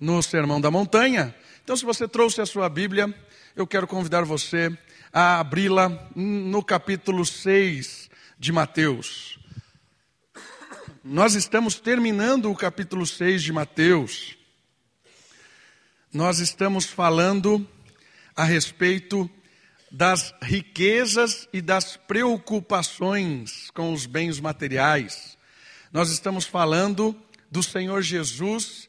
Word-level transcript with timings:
no 0.00 0.22
Sermão 0.22 0.58
da 0.58 0.70
Montanha. 0.70 1.34
Então, 1.62 1.76
se 1.76 1.84
você 1.84 2.08
trouxe 2.08 2.40
a 2.40 2.46
sua 2.46 2.70
Bíblia, 2.70 3.14
eu 3.54 3.66
quero 3.66 3.86
convidar 3.86 4.24
você 4.24 4.74
a 5.12 5.38
abri-la 5.38 6.08
no 6.14 6.64
capítulo 6.64 7.22
6 7.26 8.08
de 8.38 8.50
Mateus. 8.50 9.38
Nós 11.04 11.34
estamos 11.34 11.78
terminando 11.78 12.50
o 12.50 12.56
capítulo 12.56 13.06
6 13.06 13.42
de 13.42 13.52
Mateus. 13.52 14.38
Nós 16.10 16.38
estamos 16.38 16.86
falando 16.86 17.68
a 18.34 18.42
respeito 18.42 19.28
das 19.92 20.34
riquezas 20.40 21.46
e 21.52 21.60
das 21.60 21.94
preocupações 21.94 23.70
com 23.72 23.92
os 23.92 24.06
bens 24.06 24.40
materiais. 24.40 25.36
Nós 25.92 26.08
estamos 26.08 26.46
falando 26.46 27.14
do 27.50 27.62
Senhor 27.62 28.00
Jesus 28.00 28.88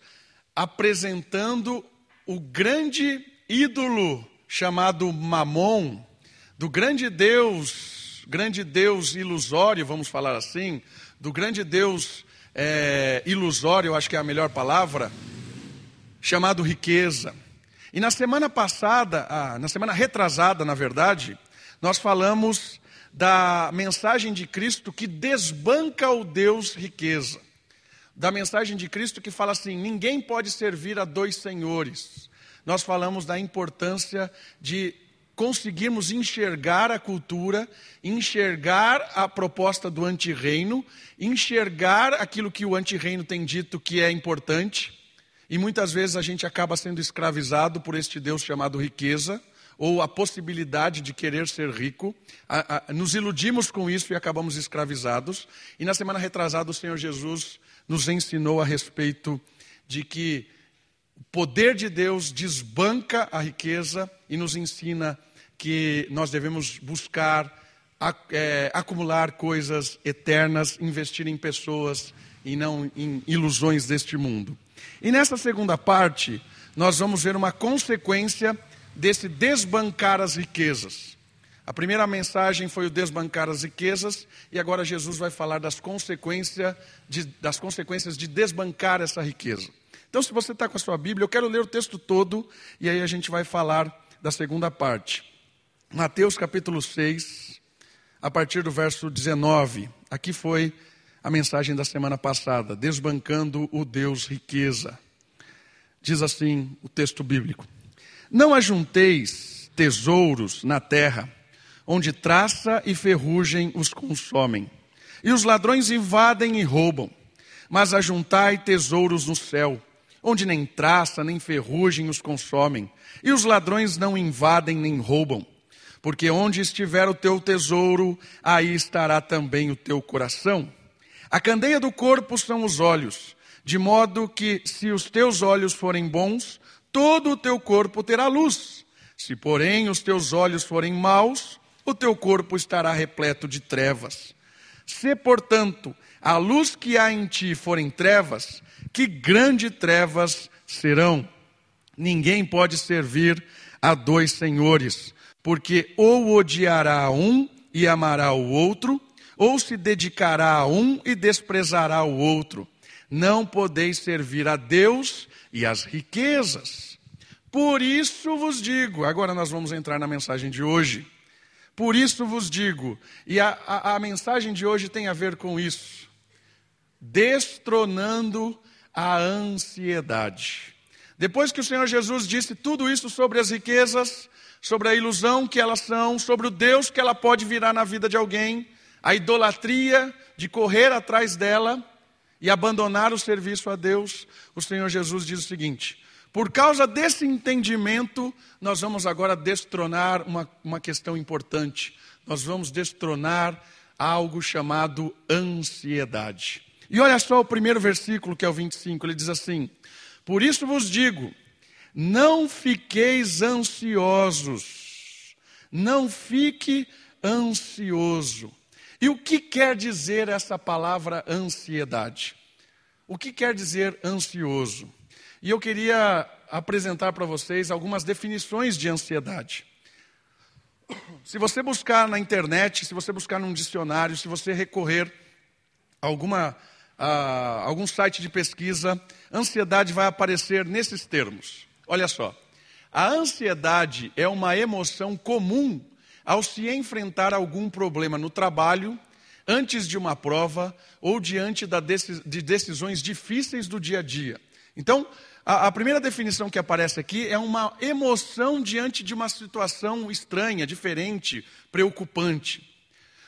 apresentando 0.58 1.86
o 2.26 2.40
grande 2.40 3.24
ídolo 3.48 4.28
chamado 4.48 5.14
Mamon, 5.14 6.04
do 6.58 6.68
grande 6.68 7.12
Deus, 7.12 8.24
grande 8.28 8.64
Deus 8.64 9.14
ilusório, 9.14 9.86
vamos 9.86 10.08
falar 10.08 10.36
assim, 10.36 10.82
do 11.20 11.32
grande 11.32 11.64
Deus 11.64 12.26
é, 12.56 13.22
ilusório, 13.24 13.90
eu 13.90 13.96
acho 13.96 14.10
que 14.10 14.16
é 14.16 14.20
a 14.20 14.24
melhor 14.24 14.50
palavra, 14.50 15.12
chamado 16.20 16.64
riqueza. 16.64 17.36
E 17.94 18.00
na 18.00 18.10
semana 18.10 18.50
passada, 18.50 19.28
ah, 19.30 19.60
na 19.60 19.68
semana 19.68 19.94
retrasada, 19.94 20.66
na 20.66 20.74
verdade, 20.74 21.38
nós 21.80 22.00
falamos 22.00 22.82
da 23.14 23.70
mensagem 23.72 24.34
de 24.34 24.48
Cristo 24.48 24.92
que 24.92 25.06
desbanca 25.06 26.10
o 26.10 26.24
Deus 26.24 26.74
riqueza 26.74 27.46
da 28.18 28.32
mensagem 28.32 28.76
de 28.76 28.90
Cristo 28.90 29.22
que 29.22 29.30
fala 29.30 29.52
assim: 29.52 29.78
ninguém 29.78 30.20
pode 30.20 30.50
servir 30.50 30.98
a 30.98 31.06
dois 31.06 31.36
senhores. 31.36 32.30
Nós 32.66 32.82
falamos 32.82 33.26
da 33.26 33.40
importância 33.40 34.30
de 34.60 34.94
conseguirmos 35.36 36.12
enxergar 36.12 36.92
a 36.92 36.98
cultura, 36.98 37.70
enxergar 38.04 39.12
a 39.14 39.30
proposta 39.30 39.90
do 39.90 40.04
antirreino, 40.04 40.84
enxergar 41.20 42.16
aquilo 42.16 42.52
que 42.52 42.66
o 42.66 42.76
antirreino 42.76 43.24
tem 43.24 43.46
dito 43.46 43.80
que 43.80 44.02
é 44.02 44.10
importante, 44.10 44.98
e 45.48 45.60
muitas 45.60 45.94
vezes 45.94 46.16
a 46.16 46.24
gente 46.24 46.46
acaba 46.46 46.76
sendo 46.76 47.00
escravizado 47.00 47.80
por 47.80 47.94
este 47.94 48.20
Deus 48.20 48.44
chamado 48.44 48.82
riqueza, 48.82 49.40
ou 49.78 50.02
a 50.02 50.08
possibilidade 50.08 51.02
de 51.02 51.14
querer 51.14 51.48
ser 51.48 51.70
rico, 51.70 52.16
nos 52.90 53.14
iludimos 53.14 53.70
com 53.70 53.88
isso 53.88 54.12
e 54.12 54.16
acabamos 54.16 54.56
escravizados. 54.56 55.48
E 55.80 55.86
na 55.86 55.94
semana 55.94 56.18
retrasada, 56.18 56.72
o 56.72 56.74
Senhor 56.74 56.98
Jesus 56.98 57.60
nos 57.88 58.08
ensinou 58.08 58.62
a 58.62 58.66
respeito 58.66 59.40
de 59.88 60.04
que 60.04 60.48
o 61.16 61.24
poder 61.32 61.76
de 61.76 61.90
Deus 61.90 62.32
desbanca 62.32 63.28
a 63.32 63.40
riqueza 63.42 64.10
e 64.30 64.38
nos 64.38 64.56
ensina 64.56 65.18
que 65.58 66.08
nós 66.12 66.30
devemos 66.30 66.78
buscar 66.80 67.52
é, 68.30 68.70
acumular 68.74 69.32
coisas 69.34 70.00
eternas, 70.06 70.78
investir 70.80 71.28
em 71.28 71.36
pessoas 71.36 72.14
e 72.46 72.56
não 72.56 72.92
em 72.96 73.24
ilusões 73.26 73.88
deste 73.88 74.16
mundo. 74.16 74.58
E 75.02 75.12
nessa 75.12 75.38
segunda 75.38 75.78
parte, 75.78 76.42
nós 76.76 77.00
vamos 77.00 77.24
ver 77.24 77.36
uma 77.36 77.52
consequência 77.52 78.58
desse 78.96 79.28
desbancar 79.28 80.22
as 80.22 80.36
riquezas. 80.36 81.17
A 81.68 81.74
primeira 81.74 82.08
mensagem 82.08 82.70
foi 82.70 82.86
o 82.86 82.90
desbancar 82.90 83.50
as 83.50 83.64
riquezas, 83.64 84.26
e 84.50 84.58
agora 84.58 84.86
Jesus 84.86 85.18
vai 85.18 85.30
falar 85.30 85.60
das 85.60 85.82
consequências 85.82 86.74
de, 87.10 87.26
das 87.42 87.60
consequências 87.60 88.16
de 88.16 88.26
desbancar 88.26 89.02
essa 89.02 89.22
riqueza. 89.22 89.70
Então, 90.10 90.24
se 90.24 90.32
você 90.32 90.54
está 90.54 90.70
com 90.70 90.78
a 90.78 90.80
sua 90.80 90.98
Bíblia, 90.98 91.26
eu 91.26 91.28
quero 91.28 91.50
ler 91.50 91.60
o 91.60 91.68
texto 91.68 92.00
todo, 92.00 92.48
e 92.80 92.90
aí 92.90 93.02
a 93.02 93.06
gente 93.06 93.30
vai 93.30 93.44
falar 93.44 93.94
da 94.22 94.32
segunda 94.32 94.72
parte. 94.72 95.26
Mateus 95.94 96.38
capítulo 96.38 96.82
6, 96.82 97.60
a 98.22 98.32
partir 98.32 98.64
do 98.64 98.72
verso 98.72 99.10
19. 99.10 99.90
Aqui 100.10 100.32
foi 100.32 100.74
a 101.22 101.30
mensagem 101.30 101.76
da 101.76 101.84
semana 101.84 102.18
passada, 102.18 102.78
desbancando 102.78 103.68
o 103.74 103.84
Deus 103.84 104.26
riqueza. 104.26 104.98
Diz 106.02 106.22
assim 106.22 106.78
o 106.82 106.88
texto 106.88 107.26
bíblico: 107.26 107.68
Não 108.32 108.54
ajunteis 108.54 109.70
tesouros 109.76 110.64
na 110.64 110.80
terra 110.80 111.36
onde 111.88 112.12
traça 112.12 112.84
e 112.86 112.94
ferrugem 112.94 113.72
os 113.74 113.94
consomem. 113.94 114.70
E 115.24 115.32
os 115.32 115.46
ladrões 115.46 115.90
invadem 115.90 116.60
e 116.60 116.64
roubam. 116.64 117.10
Mas 117.70 117.94
ajuntai 117.94 118.58
tesouros 118.58 119.26
no 119.26 119.36
céu, 119.36 119.82
onde 120.22 120.46
nem 120.46 120.66
traça 120.66 121.24
nem 121.24 121.40
ferrugem 121.40 122.10
os 122.10 122.22
consomem. 122.22 122.92
E 123.24 123.32
os 123.32 123.46
ladrões 123.46 123.98
não 123.98 124.18
invadem 124.18 124.76
nem 124.76 125.00
roubam. 125.00 125.46
Porque 126.02 126.30
onde 126.30 126.62
estiver 126.62 127.08
o 127.08 127.14
teu 127.14 127.40
tesouro, 127.40 128.20
aí 128.44 128.74
estará 128.74 129.22
também 129.22 129.72
o 129.72 129.76
teu 129.76 130.02
coração. 130.02 130.72
A 131.30 131.40
candeia 131.40 131.80
do 131.80 131.92
corpo 131.92 132.38
são 132.38 132.64
os 132.64 132.80
olhos, 132.80 133.36
de 133.66 133.78
modo 133.78 134.30
que, 134.30 134.62
se 134.66 134.92
os 134.92 135.10
teus 135.10 135.42
olhos 135.42 135.74
forem 135.74 136.08
bons, 136.08 136.60
todo 136.92 137.32
o 137.32 137.38
teu 137.38 137.60
corpo 137.60 138.04
terá 138.04 138.28
luz. 138.28 138.86
Se, 139.18 139.36
porém, 139.36 139.90
os 139.90 140.00
teus 140.00 140.32
olhos 140.32 140.64
forem 140.64 140.94
maus, 140.94 141.60
o 141.88 141.96
teu 141.96 142.14
corpo 142.14 142.58
estará 142.58 142.92
repleto 142.92 143.48
de 143.48 143.62
trevas. 143.62 144.36
Se, 144.86 145.16
portanto, 145.16 145.96
a 146.22 146.36
luz 146.36 146.76
que 146.76 146.98
há 146.98 147.14
em 147.14 147.26
ti 147.26 147.56
forem 147.56 147.90
trevas, 147.90 148.62
que 148.92 149.08
grande 149.08 149.70
trevas 149.70 150.50
serão. 150.66 151.28
Ninguém 151.98 152.44
pode 152.44 152.78
servir 152.78 153.42
a 153.82 153.96
dois 153.96 154.34
senhores, 154.34 155.16
porque 155.42 155.94
ou 155.96 156.36
odiará 156.36 157.10
um 157.10 157.50
e 157.74 157.88
amará 157.88 158.34
o 158.34 158.50
outro, 158.50 159.02
ou 159.38 159.58
se 159.58 159.78
dedicará 159.78 160.56
a 160.56 160.68
um 160.68 161.00
e 161.06 161.16
desprezará 161.16 162.04
o 162.04 162.18
outro. 162.18 162.68
Não 163.10 163.46
podeis 163.46 164.00
servir 164.00 164.46
a 164.50 164.58
Deus 164.58 165.30
e 165.54 165.66
às 165.66 165.86
riquezas. 165.86 167.00
Por 167.50 167.82
isso 167.82 168.36
vos 168.36 168.62
digo, 168.62 169.06
agora 169.06 169.34
nós 169.34 169.50
vamos 169.50 169.72
entrar 169.72 169.98
na 169.98 170.08
mensagem 170.08 170.50
de 170.50 170.62
hoje. 170.62 171.08
Por 171.78 171.96
isso 171.96 172.26
vos 172.26 172.50
digo, 172.50 172.98
e 173.28 173.40
a, 173.40 173.50
a, 173.68 173.96
a 173.96 174.00
mensagem 174.00 174.52
de 174.52 174.66
hoje 174.66 174.90
tem 174.90 175.08
a 175.08 175.14
ver 175.14 175.36
com 175.36 175.60
isso: 175.60 176.10
destronando 177.00 178.60
a 178.92 179.18
ansiedade. 179.18 180.74
Depois 181.20 181.52
que 181.52 181.60
o 181.60 181.64
Senhor 181.64 181.86
Jesus 181.86 182.28
disse 182.28 182.56
tudo 182.56 182.90
isso 182.90 183.12
sobre 183.12 183.40
as 183.40 183.52
riquezas, 183.52 184.28
sobre 184.60 184.90
a 184.90 184.96
ilusão 184.96 185.48
que 185.48 185.62
elas 185.62 185.82
são, 185.82 186.18
sobre 186.18 186.48
o 186.48 186.50
Deus 186.50 186.90
que 186.90 187.00
ela 187.00 187.14
pode 187.14 187.46
virar 187.46 187.74
na 187.74 187.84
vida 187.84 188.10
de 188.10 188.18
alguém, 188.18 188.68
a 189.04 189.14
idolatria 189.14 190.12
de 190.36 190.50
correr 190.50 190.92
atrás 190.92 191.36
dela 191.36 191.88
e 192.42 192.50
abandonar 192.50 193.14
o 193.14 193.20
serviço 193.20 193.70
a 193.70 193.76
Deus, 193.76 194.28
o 194.56 194.64
Senhor 194.64 194.90
Jesus 194.90 195.28
diz 195.28 195.42
o 195.42 195.48
seguinte: 195.48 196.04
por 196.38 196.52
causa 196.52 196.86
desse 196.86 197.26
entendimento, 197.26 198.32
nós 198.62 198.82
vamos 198.82 199.08
agora 199.08 199.36
destronar 199.36 200.22
uma, 200.22 200.48
uma 200.64 200.80
questão 200.80 201.18
importante. 201.18 201.98
Nós 202.28 202.44
vamos 202.44 202.70
destronar 202.70 203.60
algo 203.98 204.40
chamado 204.40 205.16
ansiedade. 205.28 206.62
E 206.92 207.00
olha 207.00 207.18
só 207.18 207.40
o 207.40 207.44
primeiro 207.44 207.80
versículo, 207.80 208.36
que 208.36 208.46
é 208.46 208.48
o 208.48 208.54
25, 208.54 209.04
ele 209.08 209.16
diz 209.16 209.30
assim: 209.30 209.68
Por 210.24 210.44
isso 210.44 210.68
vos 210.68 210.88
digo, 210.88 211.34
não 211.92 212.48
fiqueis 212.48 213.42
ansiosos, 213.42 215.36
não 215.72 216.08
fique 216.08 216.88
ansioso. 217.24 218.54
E 219.02 219.10
o 219.10 219.18
que 219.18 219.40
quer 219.40 219.76
dizer 219.76 220.30
essa 220.30 220.60
palavra 220.60 221.26
ansiedade? 221.28 222.36
O 223.08 223.18
que 223.18 223.34
quer 223.34 223.56
dizer 223.56 223.98
ansioso? 224.04 224.96
E 225.42 225.50
eu 225.50 225.60
queria 225.60 226.28
apresentar 226.50 227.14
para 227.14 227.26
vocês 227.26 227.70
algumas 227.70 228.04
definições 228.04 228.78
de 228.78 228.90
ansiedade. 228.90 229.66
Se 231.24 231.38
você 231.38 231.62
buscar 231.62 232.08
na 232.08 232.18
internet, 232.18 232.86
se 232.86 232.94
você 232.94 233.12
buscar 233.12 233.40
num 233.40 233.54
dicionário, 233.54 234.18
se 234.18 234.28
você 234.28 234.54
recorrer 234.54 235.12
a 236.02 236.08
alguma, 236.08 236.56
a 236.98 237.62
algum 237.66 237.86
site 237.86 238.22
de 238.22 238.30
pesquisa, 238.30 239.00
ansiedade 239.32 239.94
vai 239.94 240.08
aparecer 240.08 240.66
nesses 240.66 241.06
termos. 241.06 241.68
Olha 241.86 242.08
só. 242.08 242.36
A 242.92 243.10
ansiedade 243.10 244.12
é 244.16 244.28
uma 244.28 244.58
emoção 244.58 245.18
comum 245.18 245.84
ao 246.26 246.42
se 246.42 246.68
enfrentar 246.70 247.34
algum 247.34 247.70
problema 247.70 248.18
no 248.18 248.30
trabalho, 248.30 248.98
antes 249.48 249.88
de 249.88 249.98
uma 249.98 250.16
prova 250.16 250.76
ou 251.00 251.20
diante 251.20 251.66
de 252.26 252.42
decisões 252.42 253.02
difíceis 253.02 253.68
do 253.68 253.80
dia 253.80 254.00
a 254.00 254.02
dia. 254.02 254.42
Então, 254.78 255.08
a, 255.44 255.66
a, 255.66 255.72
primeira 255.72 256.00
definição 256.00 256.52
que 256.52 256.60
aparece 256.60 257.00
aqui 257.00 257.28
é 257.28 257.38
uma 257.38 257.76
emoção 257.82 258.62
diante 258.62 259.04
de 259.04 259.12
uma 259.12 259.28
situação 259.28 260.12
estranha, 260.12 260.68
diferente, 260.68 261.44
preocupante. 261.72 262.70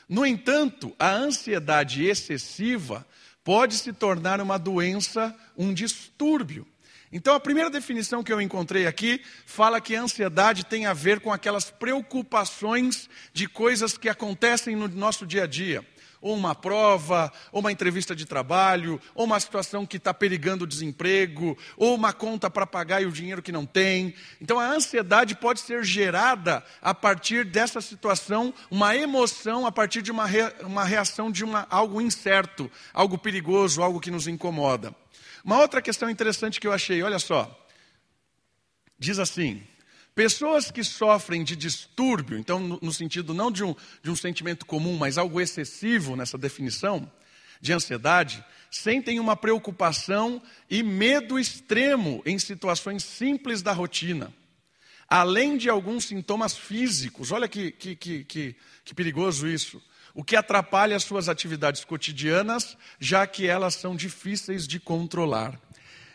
No 0.08 0.24
entanto, 0.24 0.94
a 0.96 1.10
ansiedade 1.10 2.04
excessiva 2.04 3.04
pode 3.42 3.74
se 3.74 3.92
tornar 3.92 4.40
uma 4.40 4.58
doença, 4.58 5.34
um 5.58 5.74
distúrbio. 5.74 6.64
Então, 7.12 7.34
a 7.34 7.40
primeira 7.40 7.68
definição 7.68 8.22
que 8.22 8.32
eu 8.32 8.40
encontrei 8.40 8.86
aqui 8.86 9.20
fala 9.44 9.80
que 9.80 9.96
a 9.96 10.02
ansiedade 10.02 10.64
tem 10.64 10.86
a 10.86 10.92
ver 10.92 11.18
com 11.18 11.32
aquelas 11.32 11.68
preocupações 11.68 13.10
de 13.32 13.48
coisas 13.48 13.98
que 13.98 14.08
acontecem 14.08 14.76
no 14.76 14.86
nosso 14.86 15.26
dia 15.26 15.42
a 15.42 15.46
dia. 15.48 15.84
Ou 16.20 16.36
uma 16.36 16.54
prova, 16.54 17.32
ou 17.50 17.60
uma 17.60 17.72
entrevista 17.72 18.14
de 18.14 18.26
trabalho, 18.26 19.00
ou 19.14 19.24
uma 19.24 19.40
situação 19.40 19.86
que 19.86 19.96
está 19.96 20.12
perigando 20.12 20.64
o 20.64 20.66
desemprego, 20.66 21.56
ou 21.76 21.94
uma 21.94 22.12
conta 22.12 22.50
para 22.50 22.66
pagar 22.66 23.02
e 23.02 23.06
o 23.06 23.12
dinheiro 23.12 23.42
que 23.42 23.52
não 23.52 23.64
tem. 23.64 24.14
Então, 24.40 24.58
a 24.58 24.66
ansiedade 24.66 25.34
pode 25.34 25.60
ser 25.60 25.82
gerada 25.82 26.62
a 26.82 26.94
partir 26.94 27.44
dessa 27.44 27.80
situação, 27.80 28.52
uma 28.70 28.94
emoção 28.94 29.66
a 29.66 29.72
partir 29.72 30.02
de 30.02 30.10
uma, 30.10 30.26
uma 30.60 30.84
reação 30.84 31.30
de 31.30 31.44
uma, 31.44 31.66
algo 31.70 32.00
incerto, 32.00 32.70
algo 32.92 33.16
perigoso, 33.16 33.82
algo 33.82 34.00
que 34.00 34.10
nos 34.10 34.26
incomoda. 34.26 34.94
Uma 35.44 35.58
outra 35.58 35.80
questão 35.80 36.10
interessante 36.10 36.60
que 36.60 36.66
eu 36.66 36.72
achei, 36.72 37.02
olha 37.02 37.18
só. 37.18 37.56
Diz 38.98 39.18
assim: 39.18 39.62
pessoas 40.20 40.70
que 40.70 40.84
sofrem 40.84 41.42
de 41.42 41.56
distúrbio, 41.56 42.36
então, 42.36 42.60
no, 42.60 42.92
sentido 42.92 43.32
não 43.32 43.50
de 43.50 43.64
um, 43.64 43.74
de 44.02 44.10
um 44.10 44.14
sentimento 44.14 44.66
comum, 44.66 44.98
mas 44.98 45.16
algo 45.16 45.40
excessivo 45.40 46.14
nessa 46.14 46.36
definição, 46.36 47.10
de 47.58 47.72
ansiedade, 47.72 48.44
sentem 48.70 49.18
uma 49.18 49.34
preocupação 49.34 50.42
e 50.68 50.82
medo 50.82 51.38
extremo 51.38 52.22
em 52.26 52.38
situações 52.38 53.02
simples 53.02 53.62
da 53.62 53.72
rotina, 53.72 54.30
além 55.08 55.56
de 55.56 55.70
alguns 55.70 56.04
sintomas 56.04 56.54
físicos. 56.54 57.32
Olha 57.32 57.48
que, 57.48 57.70
que, 57.70 57.96
que, 57.96 58.24
que, 58.24 58.56
que 58.84 58.94
perigoso 58.94 59.48
isso 59.48 59.82
o 60.12 60.22
que 60.22 60.36
atrapalha 60.36 60.96
as 60.96 61.04
suas 61.04 61.30
atividades 61.30 61.82
cotidianas, 61.82 62.76
já 62.98 63.26
que 63.26 63.46
elas 63.46 63.74
são 63.74 63.96
difíceis 63.96 64.68
de 64.68 64.78
controlar. 64.78 65.58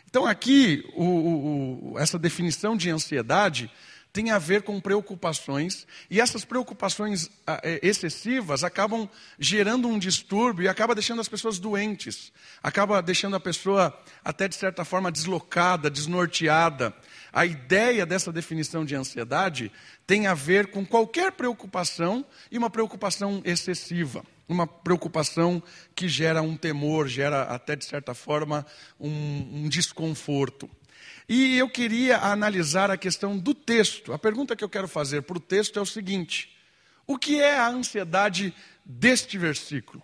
Então, 0.08 0.24
aqui, 0.26 0.84
o, 0.94 1.92
o, 1.92 1.98
essa 1.98 2.18
definição 2.18 2.76
de 2.76 2.88
ansiedade 2.88 3.68
tem 4.16 4.30
a 4.30 4.38
ver 4.38 4.62
com 4.62 4.80
preocupações, 4.80 5.86
e 6.10 6.22
essas 6.22 6.42
preocupações 6.42 7.28
ah, 7.46 7.60
é, 7.62 7.78
excessivas 7.82 8.64
acabam 8.64 9.06
gerando 9.38 9.88
um 9.88 9.98
distúrbio 9.98 10.64
e 10.64 10.68
acaba 10.68 10.94
deixando 10.94 11.20
as 11.20 11.28
pessoas 11.28 11.58
doentes, 11.58 12.32
acaba 12.62 13.02
deixando 13.02 13.36
a 13.36 13.40
pessoa 13.40 13.94
até 14.24 14.48
de 14.48 14.54
certa 14.54 14.86
forma 14.86 15.12
deslocada, 15.12 15.90
desnorteada. 15.90 16.94
A 17.30 17.44
ideia 17.44 18.06
dessa 18.06 18.32
definição 18.32 18.86
de 18.86 18.94
ansiedade 18.94 19.70
tem 20.06 20.26
a 20.26 20.32
ver 20.32 20.68
com 20.68 20.86
qualquer 20.86 21.32
preocupação 21.32 22.24
e 22.50 22.56
uma 22.56 22.70
preocupação 22.70 23.42
excessiva, 23.44 24.24
uma 24.48 24.66
preocupação 24.66 25.62
que 25.94 26.08
gera 26.08 26.40
um 26.40 26.56
temor, 26.56 27.06
gera 27.06 27.42
até 27.42 27.76
de 27.76 27.84
certa 27.84 28.14
forma 28.14 28.64
um, 28.98 29.10
um 29.64 29.68
desconforto. 29.68 30.70
E 31.28 31.58
eu 31.58 31.68
queria 31.68 32.18
analisar 32.18 32.90
a 32.90 32.96
questão 32.96 33.36
do 33.36 33.52
texto. 33.52 34.12
A 34.12 34.18
pergunta 34.18 34.54
que 34.54 34.62
eu 34.62 34.68
quero 34.68 34.86
fazer 34.86 35.22
para 35.22 35.36
o 35.36 35.40
texto 35.40 35.78
é 35.78 35.82
o 35.82 35.86
seguinte: 35.86 36.56
o 37.06 37.18
que 37.18 37.40
é 37.40 37.56
a 37.56 37.68
ansiedade 37.68 38.54
deste 38.84 39.36
versículo? 39.36 40.02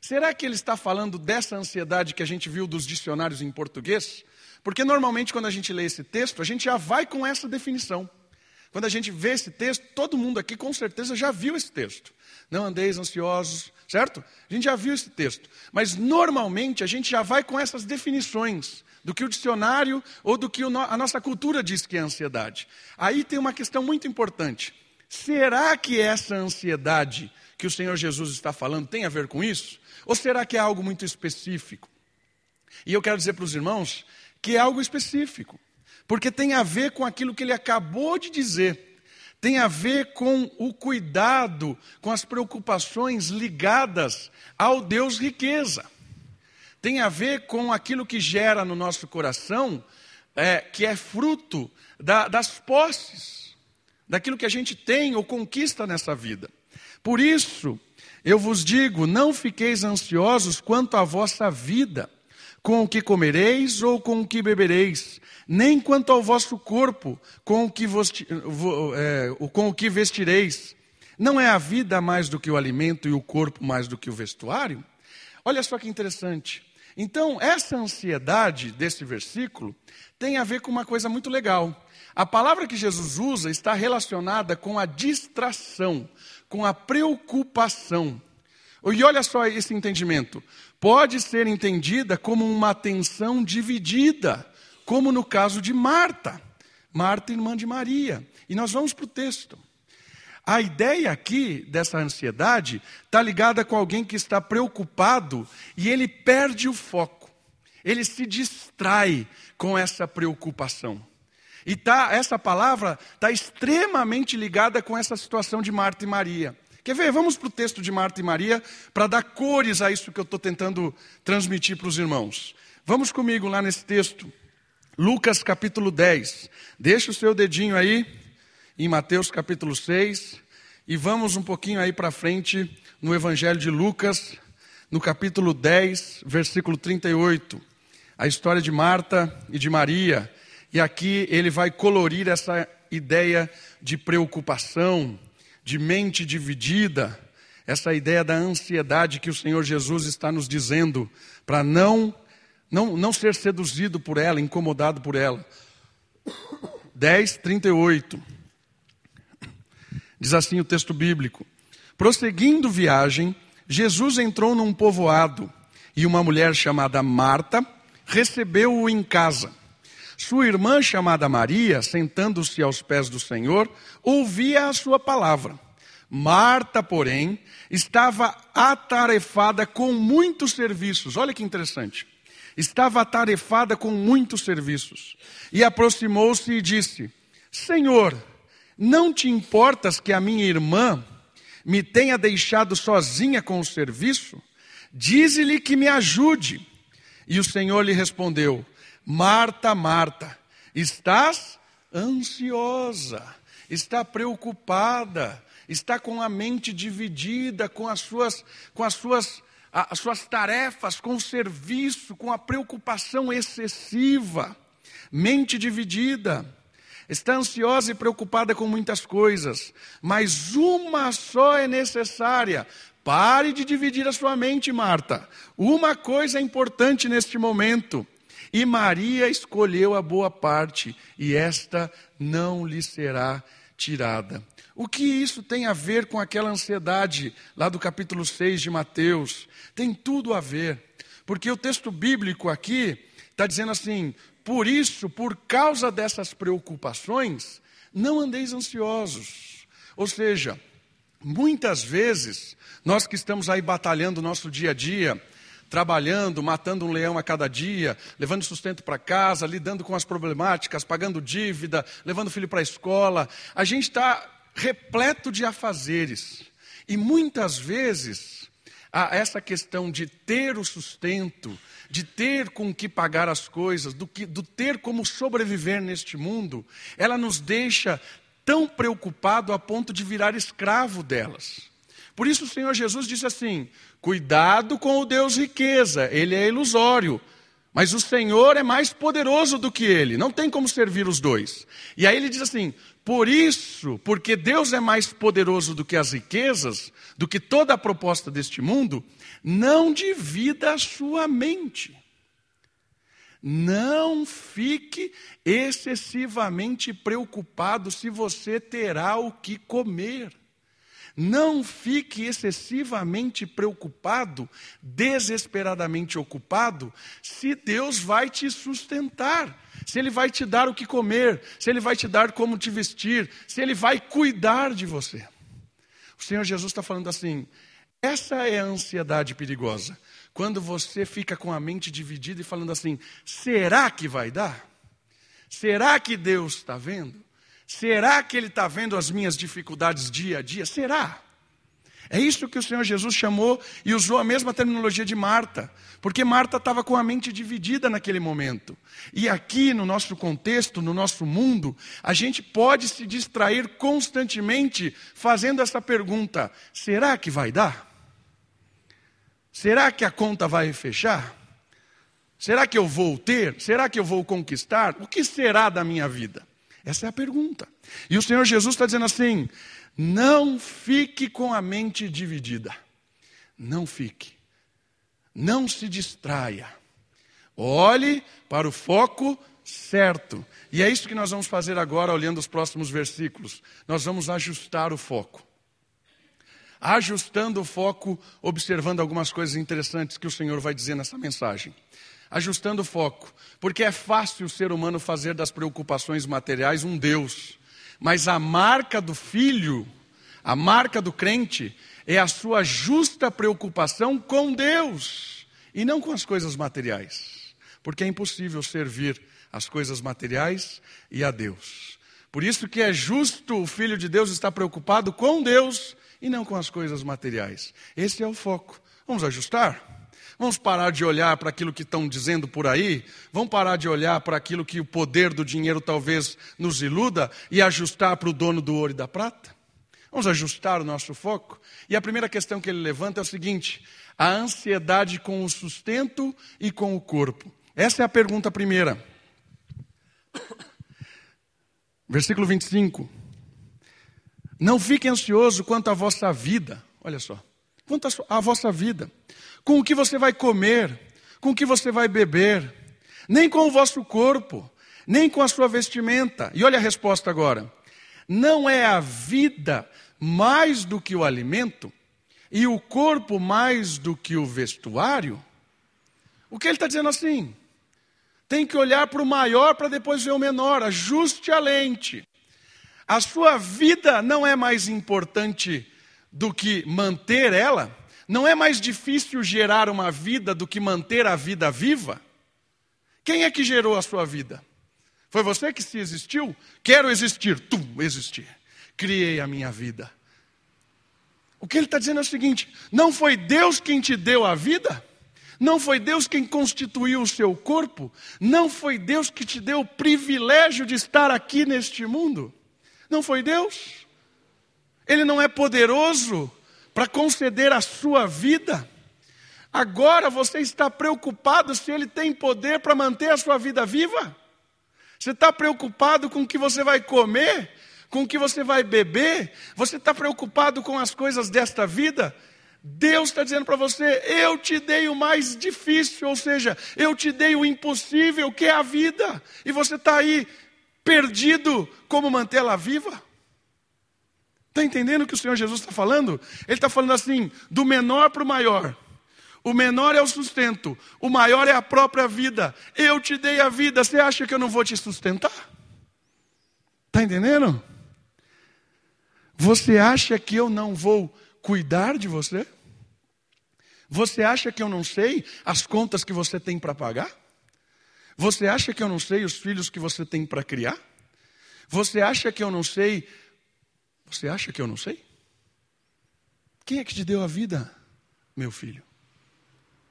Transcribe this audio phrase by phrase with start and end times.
[0.00, 4.24] Será que ele está falando dessa ansiedade que a gente viu dos dicionários em português?
[4.62, 8.08] Porque normalmente quando a gente lê esse texto, a gente já vai com essa definição.
[8.72, 12.14] Quando a gente vê esse texto, todo mundo aqui com certeza já viu esse texto.
[12.50, 14.24] Não andeis ansiosos, certo?
[14.48, 15.48] A gente já viu esse texto.
[15.72, 20.50] Mas normalmente a gente já vai com essas definições do que o dicionário ou do
[20.50, 22.68] que a nossa cultura diz que é ansiedade.
[22.98, 24.74] Aí tem uma questão muito importante.
[25.08, 29.80] Será que essa ansiedade que o Senhor Jesus está falando tem a ver com isso?
[30.06, 31.88] Ou será que é algo muito específico?
[32.86, 34.04] E eu quero dizer para os irmãos
[34.40, 35.58] que é algo específico,
[36.06, 38.89] porque tem a ver com aquilo que ele acabou de dizer,
[39.40, 45.84] tem a ver com o cuidado, com as preocupações ligadas ao Deus riqueza
[46.80, 49.84] tem a ver com aquilo que gera no nosso coração,
[50.34, 53.54] é, que é fruto da, das posses,
[54.08, 56.48] daquilo que a gente tem ou conquista nessa vida.
[57.02, 57.78] Por isso,
[58.24, 62.08] eu vos digo: não fiqueis ansiosos quanto à vossa vida,
[62.62, 65.19] com o que comereis ou com o que bebereis,
[65.52, 68.12] nem quanto ao vosso corpo, com o que, vos,
[68.94, 70.76] é, com o que vestireis.
[71.18, 74.08] Não é a vida mais do que o alimento e o corpo mais do que
[74.08, 74.84] o vestuário?
[75.44, 76.62] Olha só que interessante.
[76.96, 79.74] Então, essa ansiedade desse versículo
[80.20, 81.84] tem a ver com uma coisa muito legal.
[82.14, 86.08] A palavra que Jesus usa está relacionada com a distração,
[86.48, 88.22] com a preocupação.
[88.84, 90.40] E olha só esse entendimento.
[90.78, 94.46] Pode ser entendida como uma atenção dividida,
[94.90, 96.42] como no caso de Marta.
[96.92, 98.26] Marta, irmã de Maria.
[98.48, 99.56] E nós vamos para o texto.
[100.44, 105.46] A ideia aqui dessa ansiedade está ligada com alguém que está preocupado
[105.76, 107.30] e ele perde o foco,
[107.84, 111.00] ele se distrai com essa preocupação.
[111.64, 116.58] E tá, essa palavra está extremamente ligada com essa situação de Marta e Maria.
[116.82, 117.12] Quer ver?
[117.12, 118.60] Vamos para o texto de Marta e Maria
[118.92, 120.92] para dar cores a isso que eu estou tentando
[121.22, 122.56] transmitir para os irmãos.
[122.84, 124.32] Vamos comigo lá nesse texto,
[124.98, 126.50] Lucas capítulo 10.
[126.78, 128.04] Deixa o seu dedinho aí
[128.78, 130.40] em Mateus capítulo 6
[130.86, 134.36] e vamos um pouquinho aí para frente no Evangelho de Lucas,
[134.90, 137.60] no capítulo 10, versículo 38.
[138.18, 140.30] A história de Marta e de Maria.
[140.72, 143.48] E aqui ele vai colorir essa ideia
[143.80, 145.18] de preocupação,
[145.64, 147.18] de mente dividida,
[147.66, 151.08] essa ideia da ansiedade que o Senhor Jesus está nos dizendo
[151.46, 152.14] para não,
[152.70, 155.44] não, não ser seduzido por ela, incomodado por ela.
[156.94, 158.22] 10, 38.
[160.20, 161.46] Diz assim o texto bíblico:
[161.96, 163.34] Prosseguindo viagem,
[163.66, 165.50] Jesus entrou num povoado
[165.96, 167.66] e uma mulher chamada Marta
[168.04, 169.52] recebeu-o em casa.
[170.16, 173.70] Sua irmã, chamada Maria, sentando-se aos pés do Senhor,
[174.02, 175.58] ouvia a sua palavra.
[176.10, 177.38] Marta, porém,
[177.70, 181.16] estava atarefada com muitos serviços.
[181.16, 182.06] Olha que interessante.
[182.56, 185.16] Estava atarefada com muitos serviços.
[185.52, 187.10] E aproximou-se e disse:
[187.50, 188.16] Senhor,
[188.76, 191.04] não te importas que a minha irmã
[191.64, 194.40] me tenha deixado sozinha com o serviço?
[194.92, 196.66] Dize-lhe que me ajude.
[197.28, 198.64] E o Senhor lhe respondeu:
[199.04, 200.36] Marta, Marta,
[200.74, 201.58] estás
[201.94, 203.22] ansiosa,
[203.68, 210.26] está preocupada, está com a mente dividida com as suas, com as suas, as suas
[210.26, 214.56] tarefas, com o serviço, com a preocupação excessiva.
[215.10, 216.44] Mente dividida.
[217.08, 222.64] Está ansiosa e preocupada com muitas coisas, mas uma só é necessária.
[223.02, 225.28] Pare de dividir a sua mente, Marta.
[225.56, 228.06] Uma coisa é importante neste momento.
[228.52, 233.42] E Maria escolheu a boa parte, e esta não lhe será
[233.76, 234.42] tirada.
[234.80, 239.46] O que isso tem a ver com aquela ansiedade lá do capítulo 6 de Mateus?
[239.74, 240.82] Tem tudo a ver,
[241.26, 242.98] porque o texto bíblico aqui
[243.30, 247.60] está dizendo assim: por isso, por causa dessas preocupações,
[247.92, 249.66] não andeis ansiosos.
[249.98, 250.58] Ou seja,
[251.22, 255.22] muitas vezes, nós que estamos aí batalhando o nosso dia a dia,
[255.68, 260.84] trabalhando, matando um leão a cada dia, levando sustento para casa, lidando com as problemáticas,
[260.84, 263.28] pagando dívida, levando o filho para a escola.
[263.54, 266.42] A gente está repleto de afazeres.
[266.88, 268.48] E muitas vezes,
[268.92, 271.56] essa questão de ter o sustento,
[271.88, 276.64] de ter com que pagar as coisas, do, que, do ter como sobreviver neste mundo,
[276.96, 278.00] ela nos deixa
[278.44, 281.70] tão preocupado a ponto de virar escravo delas.
[282.16, 283.68] Por isso o Senhor Jesus disse assim:
[284.00, 287.20] cuidado com o Deus riqueza, ele é ilusório.
[287.72, 291.66] Mas o Senhor é mais poderoso do que ele, não tem como servir os dois.
[291.96, 292.74] E aí ele diz assim:
[293.04, 297.78] por isso, porque Deus é mais poderoso do que as riquezas, do que toda a
[297.78, 299.04] proposta deste mundo,
[299.42, 301.96] não divida a sua mente.
[303.42, 305.12] Não fique
[305.44, 310.39] excessivamente preocupado se você terá o que comer.
[311.22, 314.48] Não fique excessivamente preocupado,
[314.80, 316.90] desesperadamente ocupado,
[317.22, 321.78] se Deus vai te sustentar, se Ele vai te dar o que comer, se Ele
[321.78, 325.28] vai te dar como te vestir, se Ele vai cuidar de você.
[326.18, 327.46] O Senhor Jesus está falando assim:
[328.00, 329.98] essa é a ansiedade perigosa.
[330.32, 334.66] Quando você fica com a mente dividida e falando assim: será que vai dar?
[335.50, 337.22] Será que Deus está vendo?
[337.72, 340.66] Será que Ele está vendo as minhas dificuldades dia a dia?
[340.66, 341.22] Será?
[342.10, 346.24] É isso que o Senhor Jesus chamou e usou a mesma terminologia de Marta, porque
[346.24, 348.76] Marta estava com a mente dividida naquele momento.
[349.14, 355.62] E aqui, no nosso contexto, no nosso mundo, a gente pode se distrair constantemente fazendo
[355.62, 357.88] essa pergunta: será que vai dar?
[359.52, 361.36] Será que a conta vai fechar?
[362.36, 363.60] Será que eu vou ter?
[363.60, 364.96] Será que eu vou conquistar?
[364.98, 366.49] O que será da minha vida?
[366.84, 367.68] Essa é a pergunta.
[368.08, 369.48] E o Senhor Jesus está dizendo assim:
[369.96, 372.74] não fique com a mente dividida.
[373.58, 374.32] Não fique.
[375.34, 376.68] Não se distraia.
[377.56, 380.44] Olhe para o foco certo.
[380.72, 383.62] E é isso que nós vamos fazer agora, olhando os próximos versículos.
[383.86, 385.46] Nós vamos ajustar o foco.
[386.80, 391.74] Ajustando o foco, observando algumas coisas interessantes que o Senhor vai dizer nessa mensagem
[392.30, 397.58] ajustando o foco, porque é fácil o ser humano fazer das preocupações materiais um Deus,
[397.98, 399.86] mas a marca do filho,
[400.44, 406.24] a marca do crente, é a sua justa preocupação com Deus e não com as
[406.24, 409.20] coisas materiais, porque é impossível servir
[409.52, 411.98] as coisas materiais e a Deus.
[412.30, 416.44] Por isso que é justo o filho de Deus estar preocupado com Deus e não
[416.44, 417.74] com as coisas materiais.
[417.96, 418.80] Esse é o foco.
[419.06, 419.99] Vamos ajustar?
[420.40, 423.04] Vamos parar de olhar para aquilo que estão dizendo por aí?
[423.30, 427.60] Vamos parar de olhar para aquilo que o poder do dinheiro talvez nos iluda e
[427.60, 429.54] ajustar para o dono do ouro e da prata?
[430.10, 431.60] Vamos ajustar o nosso foco?
[431.90, 433.84] E a primeira questão que ele levanta é o seguinte:
[434.16, 437.52] a ansiedade com o sustento e com o corpo.
[437.76, 438.96] Essa é a pergunta primeira.
[442.08, 443.06] Versículo 25.
[444.58, 446.82] Não fique ansioso quanto à vossa vida.
[447.04, 447.44] Olha só.
[447.90, 449.10] Quanto à vossa vida
[449.64, 450.96] com o que você vai comer,
[451.40, 452.72] com o que você vai beber,
[453.28, 454.70] nem com o vosso corpo,
[455.04, 456.52] nem com a sua vestimenta.
[456.54, 457.68] E olha a resposta agora:
[458.28, 461.92] não é a vida mais do que o alimento,
[462.48, 465.44] e o corpo mais do que o vestuário?
[466.48, 467.52] O que ele está dizendo assim?
[468.48, 472.22] Tem que olhar para o maior para depois ver o menor, ajuste a lente.
[473.08, 475.89] A sua vida não é mais importante
[476.32, 477.96] do que manter ela?
[478.26, 482.20] Não é mais difícil gerar uma vida do que manter a vida viva?
[483.24, 484.64] Quem é que gerou a sua vida?
[485.28, 486.54] Foi você que se existiu?
[486.82, 488.46] Quero existir, tum, existir.
[488.96, 490.10] Criei a minha vida.
[491.60, 494.54] O que ele está dizendo é o seguinte: não foi Deus quem te deu a
[494.54, 495.04] vida?
[495.60, 498.10] Não foi Deus quem constituiu o seu corpo?
[498.40, 502.52] Não foi Deus que te deu o privilégio de estar aqui neste mundo?
[503.10, 504.06] Não foi Deus?
[505.10, 506.48] Ele não é poderoso
[506.94, 508.88] para conceder a sua vida?
[509.72, 514.36] Agora você está preocupado se ele tem poder para manter a sua vida viva?
[515.18, 517.72] Você está preocupado com o que você vai comer?
[518.08, 519.52] Com o que você vai beber?
[519.74, 522.32] Você está preocupado com as coisas desta vida?
[522.80, 527.32] Deus está dizendo para você: eu te dei o mais difícil, ou seja, eu te
[527.32, 530.46] dei o impossível, que é a vida, e você está aí
[531.02, 533.29] perdido como mantê-la viva?
[534.70, 536.40] Está entendendo o que o Senhor Jesus está falando?
[536.66, 538.96] Ele está falando assim: do menor para o maior.
[539.62, 542.74] O menor é o sustento, o maior é a própria vida.
[542.96, 545.52] Eu te dei a vida, você acha que eu não vou te sustentar?
[547.08, 547.82] Está entendendo?
[549.56, 551.28] Você acha que eu não vou
[551.60, 552.66] cuidar de você?
[554.08, 557.30] Você acha que eu não sei as contas que você tem para pagar?
[558.36, 560.98] Você acha que eu não sei os filhos que você tem para criar?
[561.88, 563.28] Você acha que eu não sei?
[564.30, 565.24] Você acha que eu não sei?
[566.86, 567.92] Quem é que te deu a vida,
[568.56, 569.02] meu filho?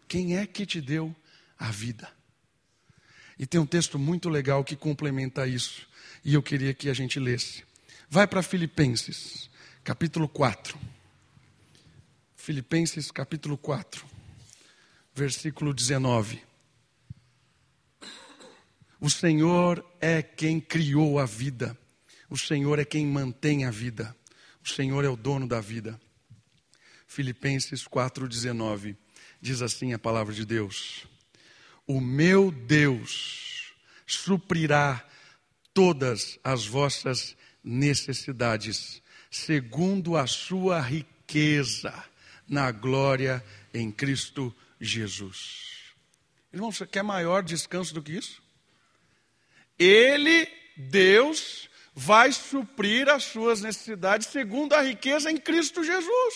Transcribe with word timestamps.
Quem 0.07 0.37
é 0.37 0.45
que 0.45 0.65
te 0.65 0.81
deu 0.81 1.15
a 1.57 1.71
vida? 1.71 2.11
E 3.37 3.45
tem 3.45 3.59
um 3.59 3.65
texto 3.65 3.97
muito 3.97 4.27
legal 4.27 4.63
que 4.63 4.75
complementa 4.75 5.47
isso, 5.47 5.87
e 6.25 6.33
eu 6.33 6.43
queria 6.43 6.73
que 6.73 6.89
a 6.89 6.93
gente 6.93 7.19
lesse. 7.19 7.63
Vai 8.09 8.27
para 8.27 8.43
Filipenses, 8.43 9.49
capítulo 9.83 10.27
4. 10.27 10.77
Filipenses 12.35 13.11
capítulo 13.11 13.57
4, 13.57 14.05
versículo 15.15 15.73
19. 15.73 16.41
O 18.99 19.09
Senhor 19.09 19.85
é 20.01 20.21
quem 20.21 20.59
criou 20.59 21.19
a 21.19 21.25
vida, 21.25 21.77
o 22.29 22.37
Senhor 22.37 22.79
é 22.79 22.85
quem 22.85 23.05
mantém 23.05 23.65
a 23.65 23.71
vida, 23.71 24.15
o 24.63 24.69
Senhor 24.69 25.03
é 25.03 25.09
o 25.09 25.15
dono 25.15 25.47
da 25.47 25.59
vida. 25.59 25.99
Filipenses 27.07 27.85
4,19 27.85 28.95
diz 29.41 29.61
assim 29.61 29.93
a 29.93 29.99
palavra 29.99 30.33
de 30.33 30.45
Deus: 30.45 31.07
O 31.87 31.99
meu 31.99 32.51
Deus 32.51 33.73
suprirá 34.05 35.05
todas 35.73 36.39
as 36.43 36.65
vossas 36.65 37.35
necessidades, 37.63 39.01
segundo 39.31 40.15
a 40.15 40.27
sua 40.27 40.79
riqueza 40.79 41.93
na 42.47 42.71
glória 42.71 43.43
em 43.73 43.91
Cristo 43.91 44.55
Jesus. 44.79 45.93
Irmão, 46.51 46.71
você 46.71 46.85
quer 46.85 47.03
maior 47.03 47.43
descanso 47.43 47.93
do 47.93 48.01
que 48.01 48.13
isso? 48.13 48.41
Ele, 49.77 50.47
Deus, 50.75 51.68
vai 51.99 52.31
suprir 52.31 53.09
as 53.09 53.25
suas 53.25 53.61
necessidades 53.61 54.27
segundo 54.27 54.71
a 54.73 54.81
riqueza 54.81 55.29
em 55.29 55.35
Cristo 55.35 55.83
Jesus. 55.83 56.33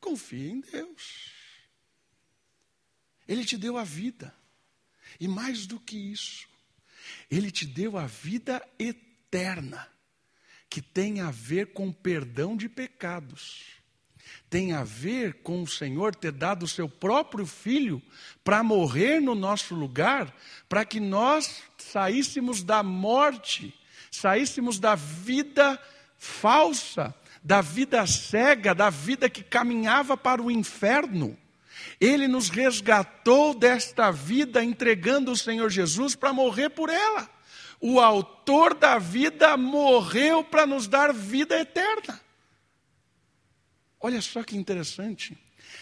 Confie 0.00 0.50
em 0.50 0.60
Deus. 0.60 1.30
Ele 3.28 3.44
te 3.44 3.56
deu 3.56 3.78
a 3.78 3.84
vida. 3.84 4.34
E 5.20 5.28
mais 5.28 5.68
do 5.68 5.78
que 5.78 5.96
isso, 5.96 6.48
ele 7.30 7.50
te 7.50 7.64
deu 7.64 7.96
a 7.96 8.06
vida 8.06 8.60
eterna, 8.76 9.88
que 10.68 10.82
tem 10.82 11.20
a 11.20 11.30
ver 11.30 11.72
com 11.72 11.92
perdão 11.92 12.56
de 12.56 12.68
pecados 12.68 13.76
tem 14.50 14.72
a 14.72 14.82
ver 14.82 15.34
com 15.42 15.62
o 15.62 15.66
Senhor 15.66 16.14
ter 16.14 16.32
dado 16.32 16.64
o 16.64 16.68
seu 16.68 16.88
próprio 16.88 17.46
filho 17.46 18.02
para 18.42 18.62
morrer 18.62 19.20
no 19.20 19.34
nosso 19.34 19.74
lugar, 19.74 20.34
para 20.68 20.84
que 20.84 21.00
nós 21.00 21.62
saíssemos 21.78 22.62
da 22.62 22.82
morte, 22.82 23.72
saíssemos 24.16 24.78
da 24.78 24.94
vida 24.94 25.78
falsa, 26.18 27.14
da 27.42 27.60
vida 27.60 28.06
cega, 28.06 28.74
da 28.74 28.90
vida 28.90 29.28
que 29.28 29.42
caminhava 29.42 30.16
para 30.16 30.42
o 30.42 30.50
inferno. 30.50 31.36
Ele 32.00 32.26
nos 32.26 32.48
resgatou 32.48 33.54
desta 33.54 34.10
vida 34.10 34.64
entregando 34.64 35.30
o 35.30 35.36
Senhor 35.36 35.70
Jesus 35.70 36.14
para 36.14 36.32
morrer 36.32 36.70
por 36.70 36.88
ela. 36.88 37.28
O 37.80 38.00
autor 38.00 38.74
da 38.74 38.98
vida 38.98 39.56
morreu 39.56 40.42
para 40.42 40.66
nos 40.66 40.88
dar 40.88 41.12
vida 41.12 41.58
eterna. 41.58 42.20
Olha 44.00 44.20
só 44.20 44.42
que 44.42 44.56
interessante. 44.56 45.36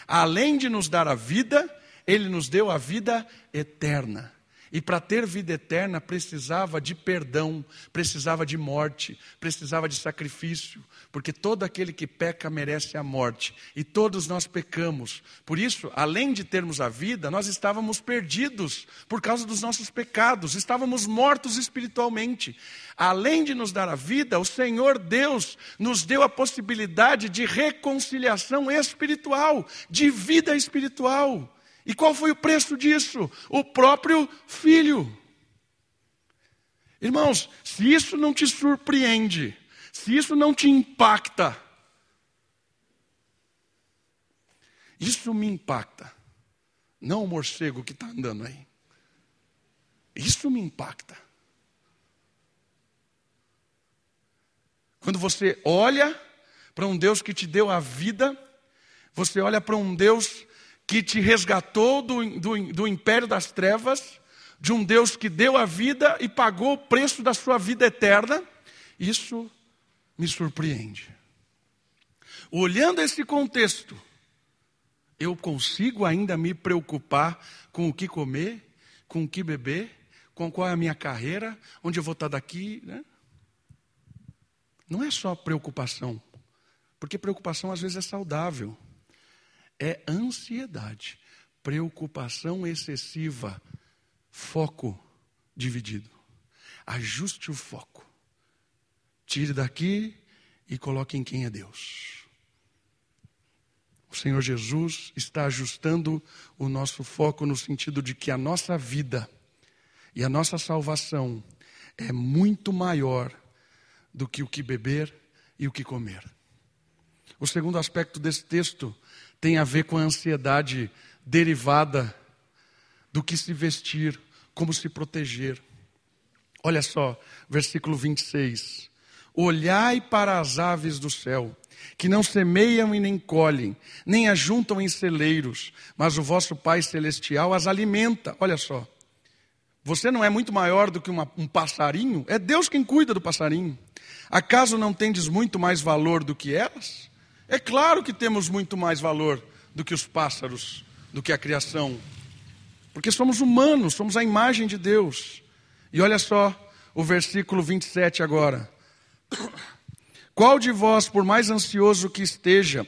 Além 0.07 0.57
de 0.57 0.69
nos 0.69 0.89
dar 0.89 1.07
a 1.07 1.15
vida, 1.15 1.69
ele 2.05 2.29
nos 2.29 2.49
deu 2.49 2.69
a 2.69 2.77
vida 2.77 3.25
eterna. 3.53 4.34
E 4.71 4.81
para 4.81 4.99
ter 4.99 5.25
vida 5.25 5.53
eterna 5.53 6.01
precisava 6.01 6.81
de 6.81 6.95
perdão, 6.95 7.63
precisava 7.93 8.45
de 8.45 8.57
morte, 8.57 9.17
precisava 9.39 9.87
de 9.87 9.95
sacrifício, 9.95 10.83
porque 11.11 11.31
todo 11.31 11.63
aquele 11.63 11.93
que 11.93 12.07
peca 12.07 12.49
merece 12.49 12.97
a 12.97 13.03
morte, 13.03 13.55
e 13.75 13.83
todos 13.83 14.27
nós 14.27 14.47
pecamos. 14.47 15.23
Por 15.45 15.59
isso, 15.59 15.91
além 15.95 16.33
de 16.33 16.43
termos 16.43 16.81
a 16.81 16.89
vida, 16.89 17.31
nós 17.31 17.47
estávamos 17.47 18.01
perdidos 18.01 18.87
por 19.07 19.21
causa 19.21 19.45
dos 19.45 19.61
nossos 19.61 19.89
pecados, 19.89 20.55
estávamos 20.55 21.05
mortos 21.05 21.57
espiritualmente. 21.57 22.57
Além 22.97 23.43
de 23.43 23.53
nos 23.53 23.71
dar 23.71 23.87
a 23.87 23.95
vida, 23.95 24.39
o 24.39 24.45
Senhor 24.45 24.97
Deus 24.97 25.57
nos 25.77 26.03
deu 26.03 26.23
a 26.23 26.29
possibilidade 26.29 27.29
de 27.29 27.45
reconciliação 27.45 28.71
espiritual, 28.71 29.65
de 29.89 30.09
vida 30.09 30.55
espiritual. 30.55 31.54
E 31.85 31.93
qual 31.93 32.13
foi 32.15 32.31
o 32.31 32.35
preço 32.35 32.75
disso? 32.75 33.29
O 33.49 33.63
próprio 33.63 34.27
filho. 34.47 35.15
Irmãos, 36.99 37.49
se 37.63 37.93
isso 37.93 38.17
não 38.17 38.33
te 38.33 38.47
surpreende, 38.47 39.55
se 39.93 40.15
isso 40.15 40.35
não 40.35 40.53
te 40.53 40.67
impacta, 40.67 41.61
isso 44.99 45.33
me 45.33 45.45
impacta. 45.45 46.11
Não 46.99 47.23
o 47.23 47.27
morcego 47.27 47.83
que 47.83 47.91
está 47.91 48.07
andando 48.07 48.45
aí. 48.45 48.65
Isso 50.15 50.49
me 50.49 50.59
impacta. 50.59 51.15
Quando 54.99 55.19
você 55.19 55.61
olha 55.63 56.19
para 56.73 56.87
um 56.87 56.97
Deus 56.97 57.21
que 57.21 57.33
te 57.33 57.45
deu 57.45 57.69
a 57.69 57.79
vida, 57.79 58.35
você 59.13 59.39
olha 59.39 59.61
para 59.61 59.75
um 59.75 59.93
Deus 59.93 60.47
que 60.87 61.01
te 61.01 61.19
resgatou 61.19 62.01
do, 62.01 62.39
do, 62.39 62.73
do 62.73 62.87
império 62.87 63.27
das 63.27 63.51
trevas, 63.51 64.19
de 64.59 64.71
um 64.71 64.83
Deus 64.83 65.15
que 65.15 65.29
deu 65.29 65.57
a 65.57 65.65
vida 65.65 66.17
e 66.19 66.29
pagou 66.29 66.73
o 66.73 66.77
preço 66.77 67.23
da 67.23 67.33
sua 67.33 67.57
vida 67.57 67.85
eterna, 67.85 68.43
isso 68.99 69.49
me 70.17 70.27
surpreende. 70.27 71.13
Olhando 72.51 73.01
esse 73.01 73.23
contexto, 73.25 73.99
eu 75.19 75.35
consigo 75.35 76.05
ainda 76.05 76.37
me 76.37 76.53
preocupar 76.53 77.39
com 77.71 77.89
o 77.89 77.93
que 77.93 78.07
comer, 78.07 78.63
com 79.07 79.23
o 79.23 79.27
que 79.27 79.43
beber, 79.43 79.91
com 80.33 80.51
qual 80.51 80.67
é 80.67 80.71
a 80.71 80.77
minha 80.77 80.95
carreira, 80.95 81.57
onde 81.83 81.99
eu 81.99 82.03
vou 82.03 82.13
estar 82.13 82.27
daqui. 82.27 82.81
Né? 82.85 83.03
Não 84.87 85.03
é 85.03 85.09
só 85.09 85.33
preocupação, 85.33 86.21
porque 86.99 87.17
preocupação 87.17 87.71
às 87.71 87.81
vezes 87.81 87.97
é 87.97 88.01
saudável 88.01 88.77
é 89.79 90.01
ansiedade, 90.07 91.19
preocupação 91.61 92.65
excessiva, 92.65 93.61
foco 94.31 94.99
dividido. 95.55 96.09
Ajuste 96.85 97.49
o 97.49 97.53
foco. 97.53 98.05
Tire 99.25 99.53
daqui 99.53 100.15
e 100.69 100.77
coloque 100.77 101.17
em 101.17 101.23
quem 101.23 101.45
é 101.45 101.49
Deus. 101.49 102.25
O 104.09 104.15
Senhor 104.15 104.41
Jesus 104.41 105.11
está 105.15 105.45
ajustando 105.45 106.23
o 106.57 106.69
nosso 106.69 107.03
foco 107.03 107.45
no 107.45 107.55
sentido 107.55 108.01
de 108.01 108.15
que 108.15 108.31
a 108.31 108.37
nossa 108.37 108.77
vida 108.77 109.29
e 110.15 110.23
a 110.23 110.29
nossa 110.29 110.57
salvação 110.57 111.43
é 111.97 112.11
muito 112.11 112.71
maior 112.71 113.35
do 114.13 114.27
que 114.27 114.41
o 114.41 114.47
que 114.47 114.63
beber 114.63 115.13
e 115.59 115.67
o 115.67 115.71
que 115.71 115.83
comer. 115.83 116.23
O 117.39 117.45
segundo 117.45 117.77
aspecto 117.77 118.19
desse 118.19 118.45
texto 118.45 118.95
tem 119.45 119.59
a 119.59 119.63
ver 119.63 119.83
com 119.83 119.95
a 119.95 120.01
ansiedade 120.01 120.89
derivada 121.23 122.15
do 123.13 123.21
que 123.21 123.37
se 123.37 123.53
vestir, 123.53 124.19
como 124.55 124.73
se 124.73 124.89
proteger. 124.89 125.61
Olha 126.63 126.81
só, 126.81 127.15
versículo 127.47 127.95
26. 127.95 128.89
Olhai 129.35 130.01
para 130.01 130.39
as 130.39 130.57
aves 130.57 130.97
do 130.97 131.11
céu, 131.11 131.55
que 131.95 132.09
não 132.09 132.23
semeiam 132.23 132.95
e 132.95 132.99
nem 132.99 133.19
colhem, 133.19 133.77
nem 134.03 134.29
ajuntam 134.29 134.81
em 134.81 134.89
celeiros, 134.89 135.71
mas 135.95 136.17
o 136.17 136.23
vosso 136.23 136.55
Pai 136.55 136.81
Celestial 136.81 137.53
as 137.53 137.67
alimenta. 137.67 138.35
Olha 138.39 138.57
só. 138.57 138.87
Você 139.83 140.09
não 140.09 140.23
é 140.23 140.29
muito 140.31 140.51
maior 140.51 140.89
do 140.89 140.99
que 140.99 141.11
uma, 141.11 141.31
um 141.37 141.45
passarinho? 141.45 142.25
É 142.27 142.39
Deus 142.39 142.67
quem 142.67 142.83
cuida 142.83 143.13
do 143.13 143.21
passarinho. 143.21 143.77
Acaso 144.27 144.75
não 144.75 144.91
tendes 144.91 145.27
muito 145.27 145.59
mais 145.59 145.81
valor 145.81 146.23
do 146.23 146.33
que 146.33 146.55
elas? 146.55 147.13
É 147.47 147.59
claro 147.59 148.03
que 148.03 148.13
temos 148.13 148.49
muito 148.49 148.75
mais 148.75 148.99
valor 148.99 149.43
do 149.73 149.83
que 149.83 149.93
os 149.93 150.07
pássaros, 150.07 150.83
do 151.13 151.21
que 151.21 151.31
a 151.31 151.37
criação. 151.37 151.99
Porque 152.93 153.11
somos 153.11 153.41
humanos, 153.41 153.93
somos 153.93 154.17
a 154.17 154.23
imagem 154.23 154.67
de 154.67 154.77
Deus. 154.77 155.43
E 155.93 156.01
olha 156.01 156.17
só 156.17 156.53
o 156.93 157.03
versículo 157.03 157.61
27 157.61 158.23
agora. 158.23 158.69
Qual 160.33 160.57
de 160.57 160.71
vós, 160.71 161.07
por 161.07 161.23
mais 161.23 161.49
ansioso 161.49 162.09
que 162.09 162.23
esteja, 162.23 162.85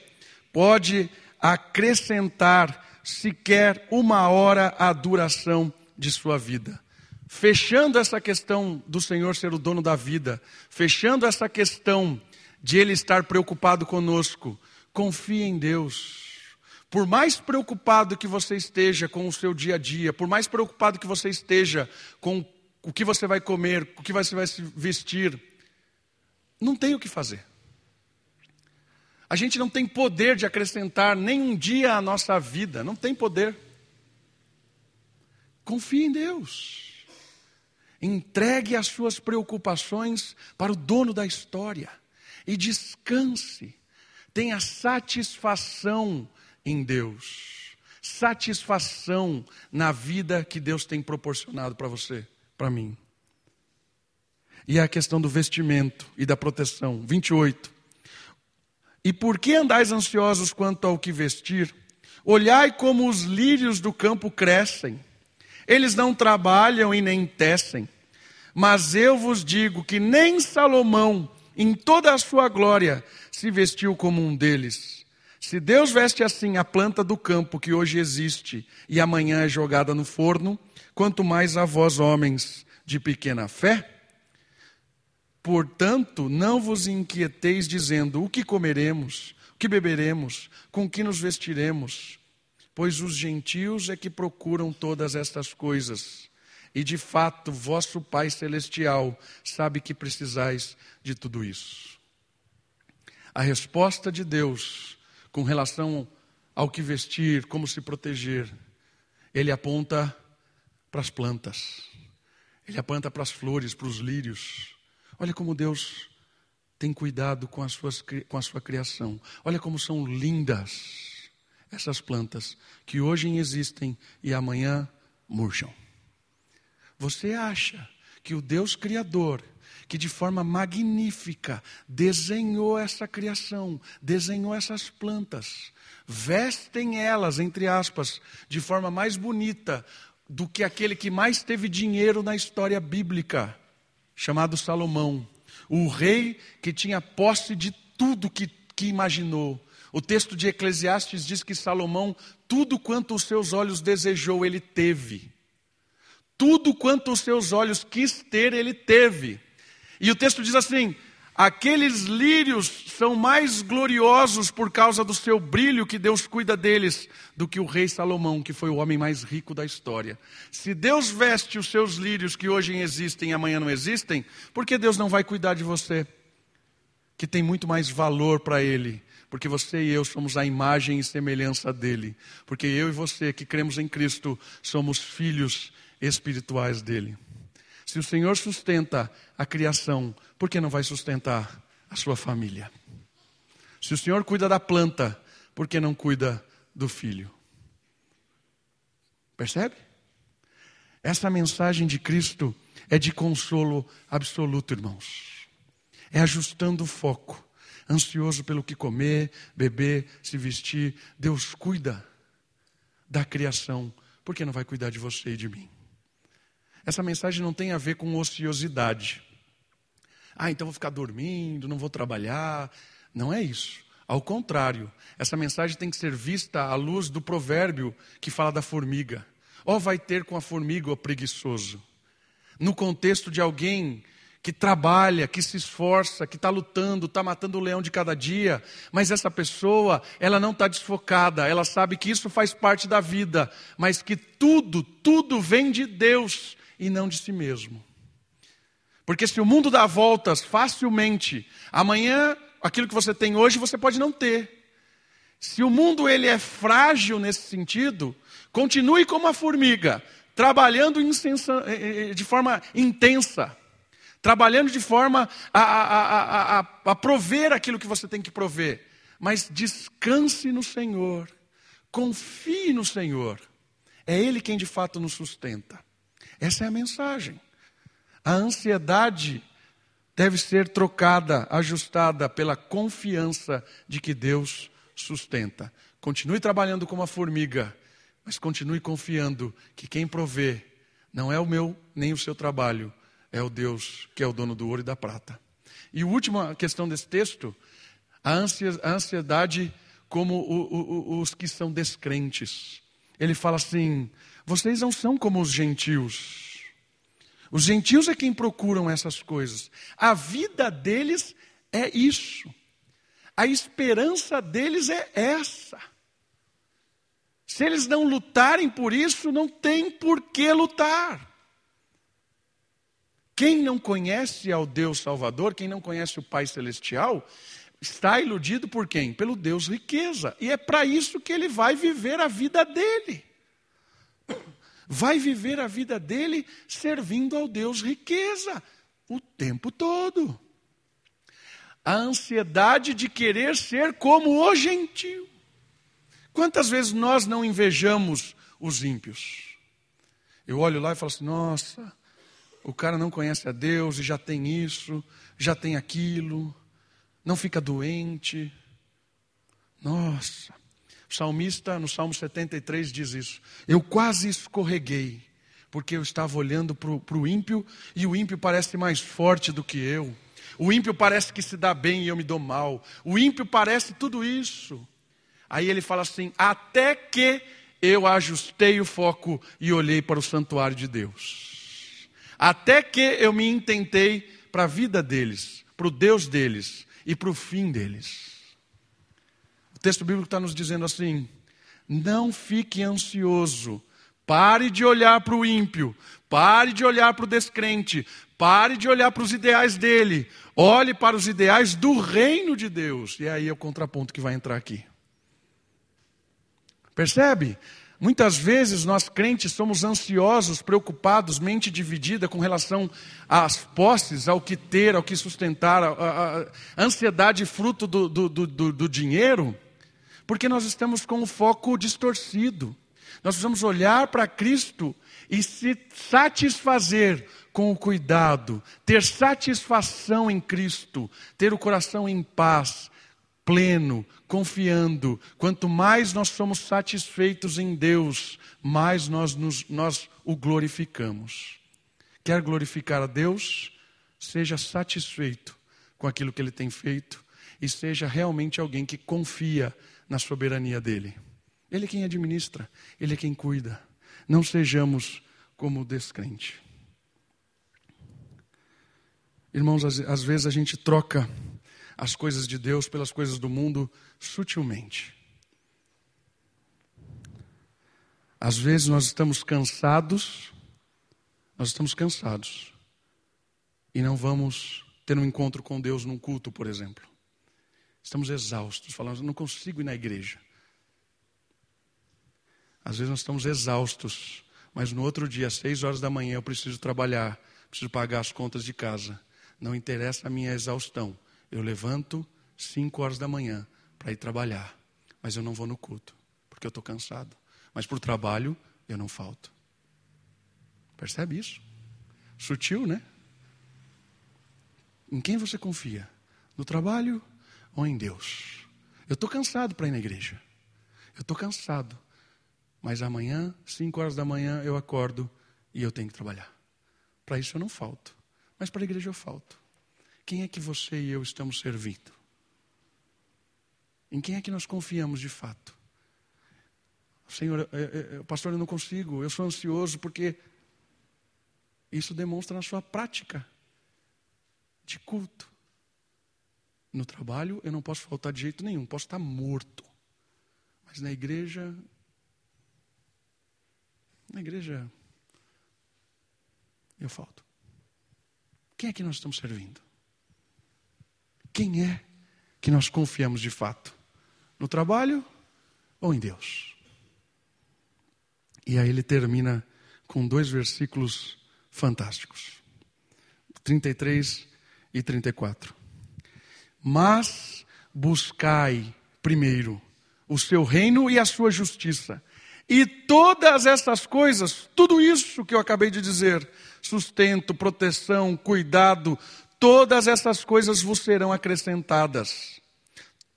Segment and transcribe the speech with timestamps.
[0.52, 6.80] pode acrescentar sequer uma hora à duração de sua vida?
[7.28, 12.20] Fechando essa questão do Senhor ser o dono da vida, fechando essa questão
[12.68, 14.60] de Ele estar preocupado conosco,
[14.92, 16.42] confie em Deus.
[16.90, 21.00] Por mais preocupado que você esteja com o seu dia a dia, por mais preocupado
[21.00, 22.46] que você esteja com
[22.84, 25.42] o que você vai comer, o que você vai se vestir,
[26.60, 27.42] não tem o que fazer.
[29.30, 33.16] A gente não tem poder de acrescentar nem um dia à nossa vida, não tem
[33.16, 33.56] poder.
[35.64, 37.06] Confie em Deus.
[38.02, 41.90] Entregue as suas preocupações para o dono da história
[42.48, 43.76] e descanse.
[44.34, 46.28] Tenha satisfação
[46.66, 47.76] em Deus.
[48.02, 52.26] Satisfação na vida que Deus tem proporcionado para você,
[52.58, 52.98] para mim.
[54.66, 57.04] E a questão do vestimento e da proteção.
[57.06, 57.72] 28.
[59.04, 61.74] E por que andais ansiosos quanto ao que vestir?
[62.26, 65.00] Olhai como os lírios do campo crescem.
[65.66, 67.88] Eles não trabalham e nem tecem.
[68.54, 74.22] Mas eu vos digo que nem Salomão, em toda a sua glória, se vestiu como
[74.22, 75.06] um deles.
[75.40, 79.96] Se Deus veste assim a planta do campo que hoje existe e amanhã é jogada
[79.96, 80.58] no forno,
[80.94, 83.90] quanto mais a vós, homens de pequena fé?
[85.42, 92.20] Portanto, não vos inquieteis dizendo: o que comeremos, o que beberemos, com que nos vestiremos?
[92.76, 96.30] Pois os gentios é que procuram todas estas coisas.
[96.78, 101.98] E de fato, vosso Pai Celestial sabe que precisais de tudo isso.
[103.34, 104.96] A resposta de Deus
[105.32, 106.08] com relação
[106.54, 108.54] ao que vestir, como se proteger,
[109.34, 110.16] ele aponta
[110.92, 111.82] para as plantas,
[112.68, 114.76] ele aponta para as flores, para os lírios.
[115.18, 116.08] Olha como Deus
[116.78, 119.20] tem cuidado com, as suas, com a sua criação.
[119.44, 121.32] Olha como são lindas
[121.72, 124.88] essas plantas que hoje existem e amanhã
[125.28, 125.74] murcham.
[127.00, 127.88] Você acha
[128.24, 129.44] que o Deus Criador,
[129.88, 135.72] que de forma magnífica desenhou essa criação, desenhou essas plantas,
[136.06, 139.86] vestem elas, entre aspas, de forma mais bonita
[140.30, 143.58] do que aquele que mais teve dinheiro na história bíblica?
[144.18, 145.26] chamado Salomão,
[145.70, 149.64] o rei que tinha posse de tudo que, que imaginou.
[149.94, 152.16] O texto de Eclesiastes diz que Salomão,
[152.48, 155.32] tudo quanto os seus olhos desejou, ele teve.
[156.38, 159.40] Tudo quanto os seus olhos quis ter, ele teve.
[160.00, 160.96] E o texto diz assim:
[161.38, 167.48] Aqueles lírios são mais gloriosos por causa do seu brilho, que Deus cuida deles, do
[167.48, 170.18] que o rei Salomão, que foi o homem mais rico da história.
[170.52, 174.80] Se Deus veste os seus lírios que hoje existem e amanhã não existem, por que
[174.80, 176.08] Deus não vai cuidar de você?
[177.16, 181.04] Que tem muito mais valor para Ele, porque você e eu somos a imagem e
[181.04, 182.16] semelhança dele.
[182.48, 185.72] Porque eu e você que cremos em Cristo somos filhos
[186.02, 187.18] espirituais dele.
[187.86, 192.72] Se o Senhor sustenta a criação, por que não vai sustentar a sua família?
[193.82, 195.20] Se o Senhor cuida da planta,
[195.56, 196.44] por que não cuida
[196.76, 197.34] do filho?
[199.38, 199.76] Percebe?
[201.02, 202.54] Essa mensagem de Cristo
[202.90, 205.48] é de consolo absoluto, irmãos.
[206.12, 207.44] É ajustando o foco.
[207.90, 210.96] Ansioso pelo que comer, beber, se vestir.
[211.18, 212.06] Deus cuida
[213.10, 213.94] da criação.
[214.26, 215.70] Por que não vai cuidar de você e de mim?
[216.88, 219.22] Essa mensagem não tem a ver com ociosidade.
[220.34, 222.72] Ah, então vou ficar dormindo, não vou trabalhar.
[223.14, 223.82] Não é isso.
[224.08, 228.62] Ao contrário, essa mensagem tem que ser vista à luz do provérbio que fala da
[228.62, 229.28] formiga.
[229.66, 231.84] Ó, oh, vai ter com a formiga o preguiçoso.
[232.58, 234.02] No contexto de alguém
[234.42, 238.64] que trabalha, que se esforça, que está lutando, está matando o leão de cada dia,
[238.94, 243.52] mas essa pessoa, ela não está desfocada, ela sabe que isso faz parte da vida,
[243.78, 247.84] mas que tudo, tudo vem de Deus e não de si mesmo.
[249.06, 253.98] Porque se o mundo dá voltas facilmente, amanhã aquilo que você tem hoje você pode
[253.98, 254.58] não ter.
[255.40, 258.16] Se o mundo ele é frágil nesse sentido,
[258.52, 260.04] continue como a formiga,
[260.36, 263.56] trabalhando eh, eh, eh, de forma intensa,
[264.22, 268.86] trabalhando de forma a, a, a, a, prover aquilo que você tem que prover.
[269.20, 271.30] Mas descanse no Senhor,
[271.92, 273.40] confie no Senhor,
[274.06, 275.87] é Ele quem de fato nos sustenta.
[276.40, 277.40] Essa é a mensagem.
[278.24, 279.44] A ansiedade
[280.16, 285.72] deve ser trocada, ajustada pela confiança de que Deus sustenta.
[286.02, 287.76] Continue trabalhando como a formiga,
[288.26, 290.66] mas continue confiando que quem provê
[291.14, 292.94] não é o meu nem o seu trabalho,
[293.32, 295.40] é o Deus que é o dono do ouro e da prata.
[295.94, 297.56] E a última questão desse texto,
[298.24, 299.74] a ansiedade
[300.10, 302.82] como os que são descrentes.
[303.20, 304.10] Ele fala assim:
[304.48, 306.62] vocês não são como os gentios.
[307.52, 309.70] Os gentios é quem procuram essas coisas.
[309.98, 311.36] A vida deles
[311.70, 312.50] é isso.
[313.36, 315.78] A esperança deles é essa.
[317.46, 321.30] Se eles não lutarem por isso, não tem por que lutar.
[323.36, 327.28] Quem não conhece ao Deus Salvador, quem não conhece o Pai Celestial,
[327.82, 329.14] está iludido por quem?
[329.14, 330.38] Pelo Deus riqueza.
[330.40, 333.28] E é para isso que ele vai viver a vida dele.
[334.88, 338.64] Vai viver a vida dele servindo ao Deus riqueza
[339.10, 340.40] o tempo todo
[341.88, 345.26] a ansiedade de querer ser como o gentio.
[346.34, 349.56] Quantas vezes nós não invejamos os ímpios?
[350.46, 351.94] Eu olho lá e falo assim: nossa,
[352.62, 355.02] o cara não conhece a Deus e já tem isso,
[355.38, 356.54] já tem aquilo,
[357.24, 358.52] não fica doente.
[359.82, 360.54] Nossa,
[361.10, 363.42] o salmista no Salmo 73 diz isso.
[363.68, 365.22] Eu quase escorreguei,
[365.72, 367.66] porque eu estava olhando para o ímpio
[367.96, 370.14] e o ímpio parece mais forte do que eu.
[370.58, 372.84] O ímpio parece que se dá bem e eu me dou mal.
[373.06, 374.86] O ímpio parece tudo isso.
[375.50, 377.42] Aí ele fala assim: até que
[377.82, 382.10] eu ajustei o foco e olhei para o santuário de Deus.
[382.38, 387.30] Até que eu me intentei para a vida deles, para o Deus deles e para
[387.30, 388.37] o fim deles.
[389.78, 391.30] O texto bíblico está nos dizendo assim:
[391.88, 393.82] não fique ansioso,
[394.26, 395.96] pare de olhar para o ímpio,
[396.30, 398.06] pare de olhar para o descrente,
[398.38, 400.28] Pare de olhar para os ideais dele.
[400.56, 403.20] Olhe para os ideais do reino de Deus.
[403.20, 404.86] E aí é o contraponto que vai entrar aqui.
[406.94, 407.58] Percebe?
[408.00, 412.88] Muitas vezes nós crentes somos ansiosos, preocupados, mente dividida com relação
[413.28, 416.46] às posses, ao que ter, ao que sustentar, a, a, a
[416.78, 419.56] ansiedade fruto do, do, do, do dinheiro,
[420.28, 422.76] porque nós estamos com o foco distorcido.
[423.24, 424.94] Nós precisamos olhar para Cristo
[425.30, 432.92] e se satisfazer com o cuidado, ter satisfação em Cristo, ter o coração em paz,
[433.44, 435.20] pleno, confiando.
[435.38, 441.58] Quanto mais nós somos satisfeitos em Deus, mais nós, nos, nós o glorificamos.
[442.24, 443.72] Quer glorificar a Deus?
[444.20, 445.58] Seja satisfeito
[445.98, 447.24] com aquilo que Ele tem feito
[447.62, 449.74] e seja realmente alguém que confia
[450.10, 451.16] na soberania dEle.
[451.70, 453.82] Ele é quem administra, Ele é quem cuida.
[454.28, 455.22] Não sejamos
[455.56, 456.62] como o descrente.
[459.54, 461.28] Irmãos, às, vezes a gente troca
[461.98, 465.16] as coisas de Deus pelas coisas do mundo sutilmente.
[468.40, 470.54] Às vezes nós estamos cansados,
[471.58, 472.72] nós estamos cansados
[473.96, 477.04] e não vamos ter um encontro com Deus num culto, por exemplo.
[478.08, 480.40] Estamos exaustos, falamos, não consigo ir na igreja.
[482.82, 486.42] Às vezes nós estamos exaustos, mas no outro dia, às seis horas da manhã, eu
[486.42, 487.38] preciso trabalhar,
[487.70, 489.20] preciso pagar as contas de casa.
[489.60, 491.20] Não interessa a minha exaustão.
[491.52, 492.26] Eu levanto
[492.58, 493.68] cinco horas da manhã
[494.00, 494.74] para ir trabalhar,
[495.22, 496.16] mas eu não vou no culto,
[496.50, 497.36] porque eu estou cansado.
[497.74, 498.56] Mas para o trabalho,
[498.88, 499.52] eu não falto.
[500.96, 501.60] Percebe isso?
[502.38, 503.02] Sutil, né?
[505.12, 506.10] Em quem você confia?
[506.58, 507.22] No trabalho
[507.78, 508.68] ou em Deus?
[509.08, 510.42] Eu estou cansado para ir na igreja.
[511.16, 511.98] Eu estou cansado.
[512.82, 515.30] Mas amanhã, cinco horas da manhã, eu acordo
[515.74, 516.52] e eu tenho que trabalhar.
[517.24, 518.18] Para isso eu não falto.
[518.58, 519.62] Mas para a igreja eu falto.
[520.26, 522.12] Quem é que você e eu estamos servindo?
[524.12, 525.78] Em quem é que nós confiamos de fato?
[527.28, 527.70] Senhor,
[528.12, 530.36] eu, pastor, eu não consigo, eu sou ansioso porque
[531.92, 533.46] isso demonstra na sua prática
[534.84, 535.57] de culto.
[536.92, 539.84] No trabalho eu não posso faltar de jeito nenhum, posso estar morto.
[540.86, 541.76] Mas na igreja,
[544.32, 544.90] na igreja,
[547.00, 547.44] eu falto.
[548.78, 549.82] Quem é que nós estamos servindo?
[551.52, 552.06] Quem é
[552.62, 553.96] que nós confiamos de fato?
[554.60, 555.26] No trabalho
[556.00, 556.76] ou em Deus?
[558.66, 559.66] E aí ele termina
[560.06, 561.38] com dois versículos
[561.70, 562.62] fantásticos:
[563.64, 564.48] 33
[564.94, 565.77] e 34.
[566.90, 569.82] Mas buscai primeiro
[570.26, 572.24] o seu reino e a sua justiça.
[572.70, 576.50] E todas essas coisas, tudo isso que eu acabei de dizer,
[576.82, 579.20] sustento, proteção, cuidado,
[579.60, 582.62] todas essas coisas vos serão acrescentadas.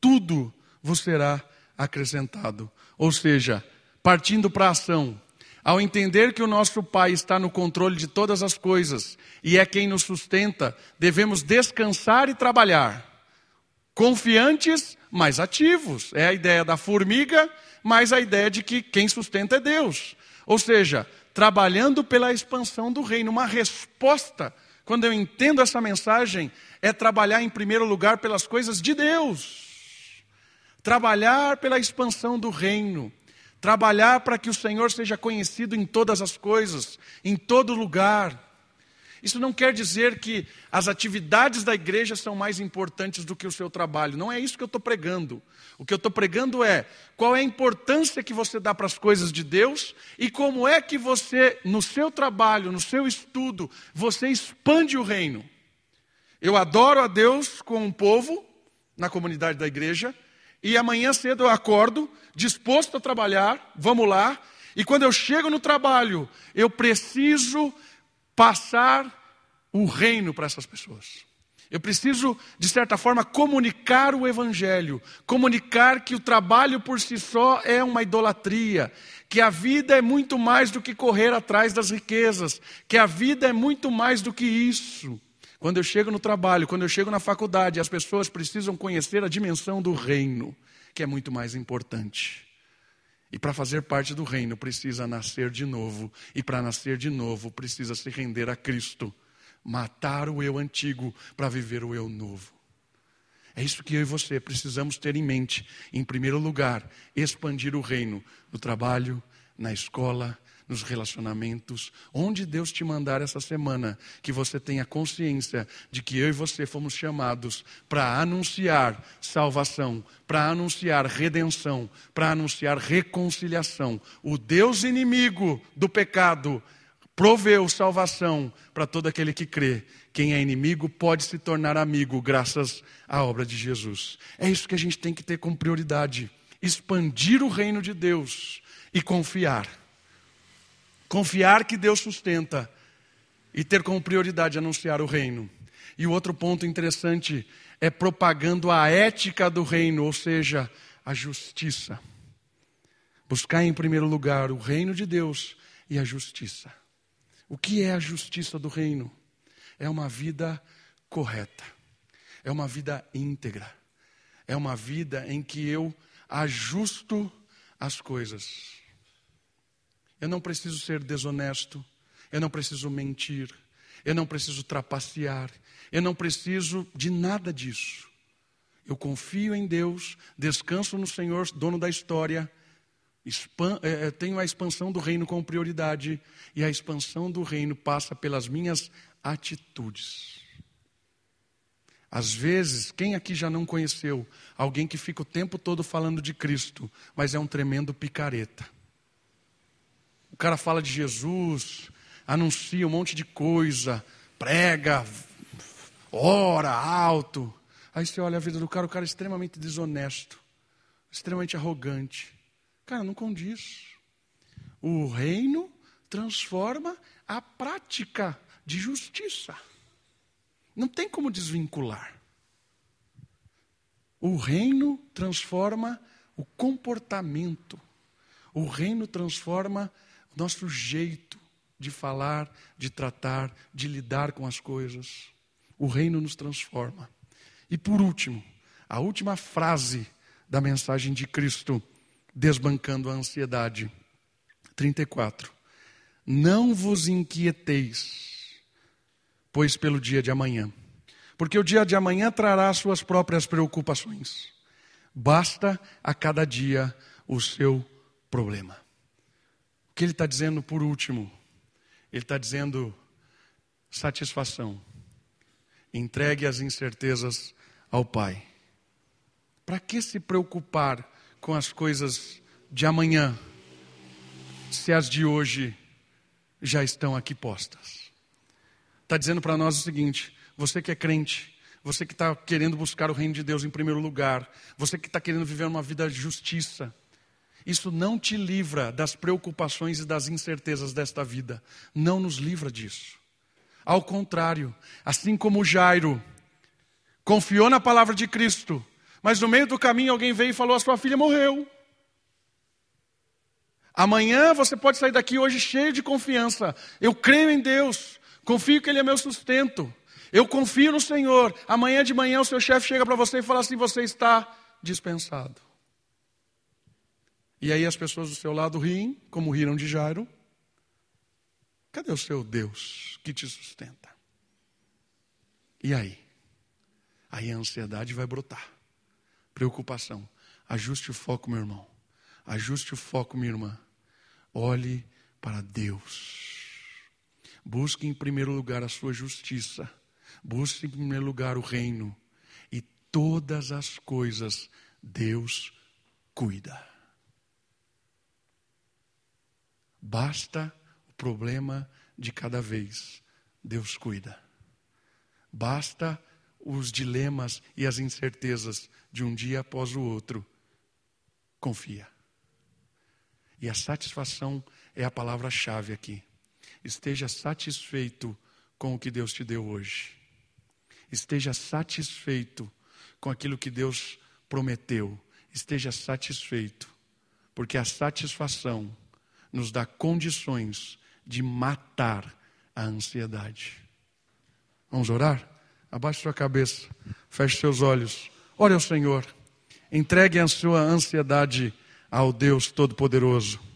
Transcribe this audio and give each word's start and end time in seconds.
Tudo 0.00 0.54
vos 0.80 1.00
será 1.00 1.42
acrescentado. 1.76 2.70
Ou 2.96 3.10
seja, 3.10 3.64
partindo 4.00 4.48
para 4.48 4.68
a 4.68 4.70
ação, 4.70 5.20
ao 5.64 5.80
entender 5.80 6.34
que 6.34 6.42
o 6.42 6.46
nosso 6.46 6.84
Pai 6.84 7.10
está 7.10 7.36
no 7.36 7.50
controle 7.50 7.96
de 7.96 8.06
todas 8.06 8.44
as 8.44 8.56
coisas 8.56 9.18
e 9.42 9.58
é 9.58 9.66
quem 9.66 9.88
nos 9.88 10.04
sustenta, 10.04 10.76
devemos 11.00 11.42
descansar 11.42 12.28
e 12.28 12.34
trabalhar. 12.36 13.10
Confiantes, 14.00 14.96
mas 15.10 15.38
ativos. 15.38 16.10
É 16.14 16.28
a 16.28 16.32
ideia 16.32 16.64
da 16.64 16.78
formiga, 16.78 17.50
mas 17.82 18.14
a 18.14 18.18
ideia 18.18 18.50
de 18.50 18.62
que 18.62 18.80
quem 18.80 19.06
sustenta 19.06 19.56
é 19.56 19.60
Deus. 19.60 20.16
Ou 20.46 20.58
seja, 20.58 21.06
trabalhando 21.34 22.02
pela 22.02 22.32
expansão 22.32 22.90
do 22.90 23.02
reino. 23.02 23.30
Uma 23.30 23.44
resposta, 23.44 24.54
quando 24.86 25.04
eu 25.04 25.12
entendo 25.12 25.60
essa 25.60 25.82
mensagem, 25.82 26.50
é 26.80 26.94
trabalhar 26.94 27.42
em 27.42 27.50
primeiro 27.50 27.84
lugar 27.84 28.16
pelas 28.16 28.46
coisas 28.46 28.80
de 28.80 28.94
Deus. 28.94 30.22
Trabalhar 30.82 31.58
pela 31.58 31.78
expansão 31.78 32.38
do 32.38 32.48
reino. 32.48 33.12
Trabalhar 33.60 34.20
para 34.20 34.38
que 34.38 34.48
o 34.48 34.54
Senhor 34.54 34.90
seja 34.90 35.18
conhecido 35.18 35.76
em 35.76 35.84
todas 35.84 36.22
as 36.22 36.38
coisas, 36.38 36.98
em 37.22 37.36
todo 37.36 37.74
lugar. 37.74 38.49
Isso 39.22 39.38
não 39.38 39.52
quer 39.52 39.72
dizer 39.72 40.18
que 40.18 40.46
as 40.72 40.88
atividades 40.88 41.62
da 41.62 41.74
igreja 41.74 42.16
são 42.16 42.35
mais 42.35 42.59
importantes 42.59 43.24
do 43.24 43.37
que 43.37 43.46
o 43.46 43.52
seu 43.52 43.68
trabalho. 43.68 44.16
Não 44.16 44.33
é 44.33 44.40
isso 44.40 44.56
que 44.56 44.62
eu 44.62 44.66
estou 44.66 44.80
pregando. 44.80 45.42
O 45.78 45.85
que 45.85 45.92
eu 45.92 45.96
estou 45.96 46.11
pregando 46.11 46.64
é 46.64 46.87
qual 47.16 47.37
é 47.37 47.40
a 47.40 47.42
importância 47.42 48.22
que 48.22 48.33
você 48.33 48.59
dá 48.59 48.74
para 48.74 48.87
as 48.87 48.96
coisas 48.96 49.30
de 49.30 49.44
Deus 49.44 49.94
e 50.18 50.30
como 50.30 50.66
é 50.66 50.80
que 50.80 50.96
você, 50.96 51.59
no 51.64 51.83
seu 51.83 52.11
trabalho, 52.11 52.72
no 52.72 52.80
seu 52.80 53.06
estudo, 53.06 53.70
você 53.92 54.28
expande 54.28 54.96
o 54.96 55.02
reino. 55.02 55.44
Eu 56.40 56.56
adoro 56.56 57.00
a 57.00 57.06
Deus 57.06 57.61
com 57.61 57.85
um 57.85 57.92
povo 57.92 58.44
na 58.96 59.11
comunidade 59.11 59.59
da 59.59 59.66
igreja 59.66 60.14
e 60.62 60.76
amanhã 60.76 61.12
cedo 61.12 61.44
eu 61.44 61.48
acordo 61.48 62.11
disposto 62.35 62.96
a 62.96 63.00
trabalhar, 63.00 63.72
vamos 63.76 64.09
lá, 64.09 64.38
e 64.74 64.85
quando 64.85 65.02
eu 65.02 65.12
chego 65.12 65.50
no 65.50 65.59
trabalho, 65.59 66.28
eu 66.54 66.70
preciso 66.70 67.72
passar 68.40 69.05
o 69.70 69.85
reino 69.85 70.33
para 70.33 70.46
essas 70.46 70.64
pessoas. 70.64 71.26
Eu 71.70 71.79
preciso, 71.79 72.35
de 72.59 72.70
certa 72.70 72.96
forma, 72.96 73.22
comunicar 73.22 74.14
o 74.14 74.26
Evangelho, 74.26 75.00
comunicar 75.26 76.03
que 76.03 76.14
o 76.14 76.18
trabalho 76.18 76.81
por 76.81 76.98
si 76.98 77.18
só 77.18 77.61
é 77.61 77.85
uma 77.85 78.03
idolatria, 78.03 78.90
que 79.29 79.42
a 79.42 79.50
vida 79.50 79.94
é 79.94 80.00
muito 80.00 80.38
mais 80.38 80.70
do 80.70 80.81
que 80.81 80.94
correr 80.94 81.35
atrás 81.35 81.74
das 81.74 81.90
riquezas, 81.90 82.62
que 82.88 82.96
a 82.96 83.05
vida 83.05 83.46
é 83.46 83.53
muito 83.53 83.90
mais 83.90 84.22
do 84.22 84.33
que 84.33 84.46
isso. 84.46 85.20
Quando 85.59 85.76
eu 85.76 85.83
chego 85.83 86.11
no 86.11 86.18
trabalho, 86.18 86.66
quando 86.66 86.81
eu 86.81 86.88
chego 86.88 87.11
na 87.11 87.20
faculdade, 87.20 87.79
as 87.79 87.90
pessoas 87.90 88.31
precisam 88.31 88.74
conhecer 88.74 89.22
a 89.22 89.29
dimensão 89.29 89.83
do 89.83 89.92
reino, 89.92 90.57
que 90.94 91.03
é 91.03 91.07
muito 91.07 91.31
mais 91.31 91.55
importante. 91.55 92.49
E 93.33 93.38
para 93.38 93.53
fazer 93.53 93.83
parte 93.83 94.14
do 94.14 94.25
reino 94.25 94.57
precisa 94.57 95.07
nascer 95.07 95.51
de 95.51 95.64
novo, 95.64 96.12
e 96.35 96.43
para 96.43 96.61
nascer 96.61 96.97
de 96.97 97.11
novo 97.11 97.51
precisa 97.51 97.95
se 97.95 98.11
render 98.11 98.49
a 98.49 98.57
Cristo 98.57 99.14
matar 99.64 100.29
o 100.29 100.43
eu 100.43 100.59
antigo 100.59 101.14
para 101.37 101.49
viver 101.49 101.85
o 101.85 101.95
eu 101.95 102.09
novo. 102.09 102.53
É 103.55 103.62
isso 103.62 103.83
que 103.83 103.95
eu 103.95 104.01
e 104.01 104.05
você 104.05 104.40
precisamos 104.40 104.97
ter 104.97 105.16
em 105.16 105.23
mente. 105.23 105.66
Em 105.93 106.05
primeiro 106.05 106.38
lugar, 106.38 106.88
expandir 107.14 107.75
o 107.75 107.81
reino 107.81 108.25
no 108.51 108.59
trabalho, 108.59 109.23
na 109.59 109.73
escola, 109.73 110.38
nos 110.70 110.83
relacionamentos, 110.85 111.92
onde 112.14 112.46
Deus 112.46 112.70
te 112.70 112.85
mandar 112.85 113.20
essa 113.20 113.40
semana, 113.40 113.98
que 114.22 114.30
você 114.30 114.61
tenha 114.61 114.85
consciência 114.85 115.66
de 115.90 116.00
que 116.00 116.16
eu 116.16 116.28
e 116.28 116.33
você 116.33 116.64
fomos 116.64 116.94
chamados 116.94 117.64
para 117.88 118.20
anunciar 118.20 119.04
salvação, 119.20 120.02
para 120.28 120.48
anunciar 120.48 121.06
redenção, 121.06 121.90
para 122.14 122.30
anunciar 122.30 122.78
reconciliação. 122.78 124.00
O 124.22 124.38
Deus 124.38 124.85
inimigo 124.85 125.61
do 125.74 125.88
pecado 125.88 126.62
proveu 127.16 127.68
salvação 127.68 128.52
para 128.72 128.87
todo 128.87 129.09
aquele 129.09 129.33
que 129.33 129.44
crê. 129.44 129.83
Quem 130.12 130.35
é 130.35 130.40
inimigo 130.40 130.88
pode 130.88 131.24
se 131.24 131.37
tornar 131.37 131.76
amigo 131.76 132.22
graças 132.22 132.80
à 133.09 133.24
obra 133.24 133.44
de 133.44 133.56
Jesus. 133.56 134.18
É 134.38 134.48
isso 134.48 134.68
que 134.68 134.74
a 134.76 134.78
gente 134.78 134.98
tem 134.98 135.12
que 135.12 135.24
ter 135.24 135.38
como 135.38 135.56
prioridade: 135.56 136.30
expandir 136.62 137.42
o 137.42 137.48
reino 137.48 137.83
de 137.83 137.92
Deus 137.92 138.62
e 138.94 139.02
confiar. 139.02 139.80
Confiar 141.11 141.64
que 141.64 141.77
Deus 141.77 141.99
sustenta 141.99 142.70
e 143.53 143.64
ter 143.64 143.83
como 143.83 144.01
prioridade 144.01 144.57
anunciar 144.57 145.01
o 145.01 145.07
reino. 145.07 145.51
E 145.99 146.07
o 146.07 146.12
outro 146.12 146.33
ponto 146.33 146.64
interessante 146.64 147.44
é 147.81 147.90
propagando 147.90 148.70
a 148.70 148.88
ética 148.88 149.51
do 149.51 149.64
reino, 149.64 150.05
ou 150.05 150.12
seja, 150.12 150.70
a 151.05 151.12
justiça. 151.12 151.99
Buscar 153.29 153.64
em 153.64 153.73
primeiro 153.73 154.07
lugar 154.07 154.53
o 154.53 154.57
reino 154.57 154.94
de 154.94 155.05
Deus 155.05 155.57
e 155.90 155.99
a 155.99 156.05
justiça. 156.05 156.73
O 157.49 157.59
que 157.59 157.83
é 157.83 157.92
a 157.92 157.99
justiça 157.99 158.57
do 158.57 158.68
reino? 158.68 159.11
É 159.81 159.88
uma 159.88 160.09
vida 160.09 160.62
correta, 161.09 161.64
é 162.44 162.53
uma 162.53 162.68
vida 162.68 163.05
íntegra, 163.12 163.68
é 164.46 164.55
uma 164.55 164.77
vida 164.77 165.27
em 165.27 165.42
que 165.42 165.68
eu 165.68 165.92
ajusto 166.29 167.33
as 167.81 168.01
coisas. 168.01 168.80
Eu 170.20 170.28
não 170.28 170.40
preciso 170.40 170.78
ser 170.78 171.02
desonesto, 171.02 171.85
eu 172.30 172.40
não 172.40 172.50
preciso 172.50 172.90
mentir, 172.90 173.48
eu 174.04 174.14
não 174.14 174.26
preciso 174.26 174.62
trapacear, 174.62 175.50
eu 175.90 176.02
não 176.02 176.14
preciso 176.14 176.87
de 176.94 177.11
nada 177.11 177.52
disso. 177.52 178.09
Eu 178.87 178.96
confio 178.96 179.54
em 179.54 179.66
Deus, 179.66 180.16
descanso 180.37 180.98
no 180.98 181.06
Senhor, 181.06 181.50
dono 181.52 181.78
da 181.78 181.88
história, 181.88 182.50
é, 183.83 184.06
é, 184.06 184.11
tenho 184.11 184.38
a 184.38 184.44
expansão 184.44 184.90
do 184.90 184.98
reino 184.98 185.26
como 185.26 185.44
prioridade, 185.44 186.20
e 186.54 186.64
a 186.64 186.70
expansão 186.70 187.30
do 187.30 187.42
reino 187.42 187.76
passa 187.76 188.14
pelas 188.14 188.48
minhas 188.48 188.90
atitudes. 189.22 190.40
Às 192.11 192.35
vezes, 192.35 192.90
quem 192.90 193.14
aqui 193.14 193.35
já 193.35 193.48
não 193.48 193.64
conheceu 193.64 194.26
alguém 194.56 194.87
que 194.87 194.98
fica 194.98 195.22
o 195.22 195.24
tempo 195.24 195.56
todo 195.56 195.85
falando 195.85 196.20
de 196.20 196.35
Cristo, 196.35 196.90
mas 197.14 197.35
é 197.35 197.38
um 197.38 197.46
tremendo 197.46 197.94
picareta? 197.94 198.66
Cara 200.40 200.57
fala 200.57 200.81
de 200.81 200.90
Jesus, 200.90 201.90
anuncia 202.26 202.87
um 202.87 202.90
monte 202.90 203.14
de 203.14 203.26
coisa, 203.26 204.03
prega, 204.38 205.05
ora 206.11 206.70
alto. 206.70 207.53
Aí 207.94 208.07
você 208.07 208.22
olha 208.22 208.38
a 208.38 208.40
vida 208.40 208.59
do 208.59 208.66
cara, 208.66 208.87
o 208.87 208.88
cara 208.88 209.05
é 209.05 209.07
extremamente 209.07 209.59
desonesto, 209.59 210.40
extremamente 211.11 211.59
arrogante. 211.59 212.33
Cara, 212.87 213.05
não 213.05 213.12
condiz. 213.12 213.88
O 214.81 215.09
reino 215.09 215.70
transforma 216.09 216.96
a 217.29 217.42
prática 217.42 218.40
de 218.64 218.79
justiça. 218.79 219.55
Não 220.74 220.88
tem 220.88 221.07
como 221.07 221.31
desvincular. 221.31 222.18
O 224.18 224.37
reino 224.38 224.96
transforma 225.12 226.00
o 226.35 226.46
comportamento. 226.46 227.79
O 228.55 228.66
reino 228.66 229.07
transforma 229.07 229.93
nosso 230.37 230.68
jeito 230.68 231.39
de 231.78 231.91
falar, 231.91 232.51
de 232.76 232.91
tratar, 232.91 233.55
de 233.72 233.89
lidar 233.89 234.33
com 234.33 234.47
as 234.47 234.61
coisas. 234.61 235.28
O 235.78 235.87
reino 235.87 236.20
nos 236.20 236.37
transforma. 236.37 237.09
E 237.70 237.78
por 237.78 238.01
último, 238.01 238.43
a 238.89 239.01
última 239.01 239.37
frase 239.37 240.07
da 240.49 240.61
mensagem 240.61 241.14
de 241.14 241.26
Cristo 241.26 241.83
desbancando 242.35 243.09
a 243.09 243.12
ansiedade. 243.12 243.91
34. 244.76 245.53
Não 246.26 246.74
vos 246.74 247.09
inquieteis, 247.09 248.61
pois 249.53 249.76
pelo 249.76 250.01
dia 250.01 250.22
de 250.22 250.31
amanhã, 250.31 250.72
porque 251.37 251.59
o 251.59 251.64
dia 251.64 251.85
de 251.85 251.97
amanhã 251.97 252.31
trará 252.31 252.72
suas 252.72 253.03
próprias 253.03 253.47
preocupações. 253.47 254.49
Basta 255.14 255.81
a 256.03 256.14
cada 256.14 256.45
dia 256.45 256.95
o 257.26 257.41
seu 257.41 257.85
problema. 258.31 258.76
Que 260.01 260.05
ele 260.05 260.12
está 260.12 260.24
dizendo 260.24 260.62
por 260.62 260.82
último? 260.82 261.30
Ele 262.11 262.22
está 262.22 262.38
dizendo 262.38 262.94
satisfação. 263.90 264.80
Entregue 265.92 266.46
as 266.46 266.61
incertezas 266.61 267.55
ao 267.90 268.03
Pai 268.03 268.42
Para 269.66 269.78
que 269.78 270.01
se 270.01 270.18
preocupar 270.18 271.07
com 271.38 271.53
as 271.53 271.70
coisas 271.70 272.40
de 272.72 272.86
amanhã, 272.86 273.38
se 274.70 274.90
as 274.90 275.07
de 275.07 275.26
hoje 275.26 275.76
já 276.62 276.82
estão 276.82 277.14
aqui 277.14 277.34
postas? 277.34 278.11
Está 279.03 279.18
dizendo 279.18 279.42
para 279.42 279.59
nós 279.59 279.76
o 279.76 279.82
seguinte: 279.82 280.34
você 280.57 280.80
que 280.80 280.90
é 280.90 280.94
crente, 280.94 281.55
você 281.84 282.07
que 282.07 282.14
está 282.14 282.34
querendo 282.34 282.74
buscar 282.74 283.11
o 283.11 283.12
reino 283.12 283.34
de 283.34 283.42
Deus 283.42 283.64
em 283.64 283.70
primeiro 283.70 284.01
lugar, 284.01 284.51
você 284.78 284.96
que 284.96 285.09
está 285.09 285.20
querendo 285.20 285.44
viver 285.44 285.66
uma 285.66 285.82
vida 285.82 286.09
de 286.09 286.16
justiça, 286.16 286.90
isso 287.66 287.90
não 287.90 288.18
te 288.18 288.36
livra 288.36 288.90
das 288.90 289.14
preocupações 289.14 290.00
e 290.00 290.04
das 290.04 290.28
incertezas 290.28 290.92
desta 290.92 291.22
vida. 291.24 291.62
Não 291.94 292.18
nos 292.18 292.36
livra 292.36 292.70
disso. 292.70 293.18
Ao 293.84 294.02
contrário, 294.02 294.74
assim 295.04 295.36
como 295.36 295.64
Jairo 295.64 296.22
confiou 297.24 297.70
na 297.70 297.80
palavra 297.80 298.14
de 298.14 298.26
Cristo, 298.26 298.84
mas 299.22 299.40
no 299.40 299.48
meio 299.48 299.66
do 299.66 299.78
caminho 299.78 300.12
alguém 300.12 300.32
veio 300.32 300.50
e 300.50 300.54
falou: 300.54 300.76
a 300.76 300.80
sua 300.80 300.96
filha 300.96 301.16
morreu. 301.16 301.66
Amanhã 303.94 304.54
você 304.54 304.76
pode 304.76 304.98
sair 304.98 305.12
daqui 305.12 305.38
hoje 305.38 305.61
cheio 305.61 305.92
de 305.92 306.02
confiança. 306.02 306.74
Eu 307.00 307.14
creio 307.14 307.50
em 307.50 307.61
Deus, 307.61 308.18
confio 308.44 308.80
que 308.80 308.88
Ele 308.88 308.98
é 308.98 309.02
meu 309.02 309.18
sustento. 309.18 309.92
Eu 310.32 310.46
confio 310.46 310.92
no 310.92 311.00
Senhor. 311.00 311.54
Amanhã 311.66 312.04
de 312.04 312.14
manhã 312.14 312.40
o 312.40 312.44
seu 312.44 312.61
chefe 312.61 312.86
chega 312.86 313.04
para 313.04 313.16
você 313.16 313.38
e 313.38 313.42
fala 313.42 313.61
assim: 313.61 313.76
você 313.76 314.02
está 314.02 314.48
dispensado. 314.82 315.70
E 317.61 317.72
aí 317.72 317.84
as 317.84 317.96
pessoas 317.96 318.30
do 318.30 318.34
seu 318.34 318.52
lado 318.52 318.78
riem, 318.78 319.20
como 319.30 319.50
riram 319.50 319.76
de 319.76 319.86
Jairo. 319.86 320.26
Cadê 321.92 322.11
o 322.11 322.16
seu 322.16 322.42
Deus 322.42 323.18
que 323.22 323.34
te 323.34 323.48
sustenta? 323.48 324.08
E 325.82 325.92
aí? 325.92 326.18
Aí 327.30 327.50
a 327.50 327.56
ansiedade 327.56 328.14
vai 328.14 328.26
brotar 328.26 328.80
preocupação. 329.61 330.26
Ajuste 330.66 331.11
o 331.11 331.14
foco, 331.14 331.50
meu 331.50 331.61
irmão. 331.61 331.86
Ajuste 332.46 332.94
o 332.94 332.96
foco, 332.96 333.36
minha 333.36 333.52
irmã. 333.52 333.78
Olhe 334.54 335.04
para 335.38 335.61
Deus. 335.61 336.56
Busque 337.62 338.06
em 338.06 338.14
primeiro 338.14 338.52
lugar 338.52 338.82
a 338.82 338.88
sua 338.88 339.12
justiça. 339.12 339.86
Busque 340.42 340.86
em 340.86 340.90
primeiro 340.90 341.26
lugar 341.26 341.58
o 341.58 341.61
reino. 341.61 342.16
E 342.72 342.80
todas 343.12 343.70
as 343.70 343.98
coisas 343.98 344.70
Deus 345.02 345.72
cuida. 346.34 346.89
Basta 350.01 350.72
o 351.09 351.12
problema 351.12 351.90
de 352.18 352.32
cada 352.32 352.61
vez. 352.61 353.22
Deus 353.62 353.96
cuida. 353.96 354.40
Basta 355.53 356.22
os 356.61 356.92
dilemas 356.92 357.62
e 357.76 357.86
as 357.86 357.98
incertezas 357.98 358.88
de 359.12 359.24
um 359.24 359.34
dia 359.34 359.61
após 359.61 359.94
o 359.94 360.01
outro. 360.01 360.46
Confia. 361.59 362.09
E 363.61 363.68
a 363.68 363.74
satisfação 363.74 364.64
é 364.94 365.05
a 365.05 365.11
palavra-chave 365.11 365.92
aqui. 365.92 366.22
Esteja 366.82 367.28
satisfeito 367.28 368.36
com 368.78 368.94
o 368.94 368.98
que 368.98 369.11
Deus 369.11 369.32
te 369.32 369.44
deu 369.44 369.66
hoje. 369.66 370.16
Esteja 371.12 371.53
satisfeito 371.53 372.70
com 373.20 373.30
aquilo 373.30 373.59
que 373.59 373.70
Deus 373.70 374.18
prometeu. 374.48 375.20
Esteja 375.53 375.92
satisfeito, 375.92 376.88
porque 377.55 377.76
a 377.76 377.84
satisfação 377.84 378.96
nos 379.53 379.70
dá 379.70 379.84
condições 379.84 380.98
de 381.26 381.42
matar 381.42 382.34
a 382.74 382.82
ansiedade. 382.82 383.78
Vamos 384.90 385.11
orar? 385.11 385.46
Abaixe 385.90 386.22
sua 386.22 386.32
cabeça, 386.32 386.86
feche 387.28 387.59
seus 387.59 387.82
olhos, 387.82 388.30
ore 388.57 388.74
ao 388.74 388.80
Senhor, 388.80 389.26
entregue 389.90 390.38
a 390.38 390.46
sua 390.46 390.80
ansiedade 390.80 391.72
ao 392.11 392.32
Deus 392.32 392.70
Todo-Poderoso. 392.70 393.70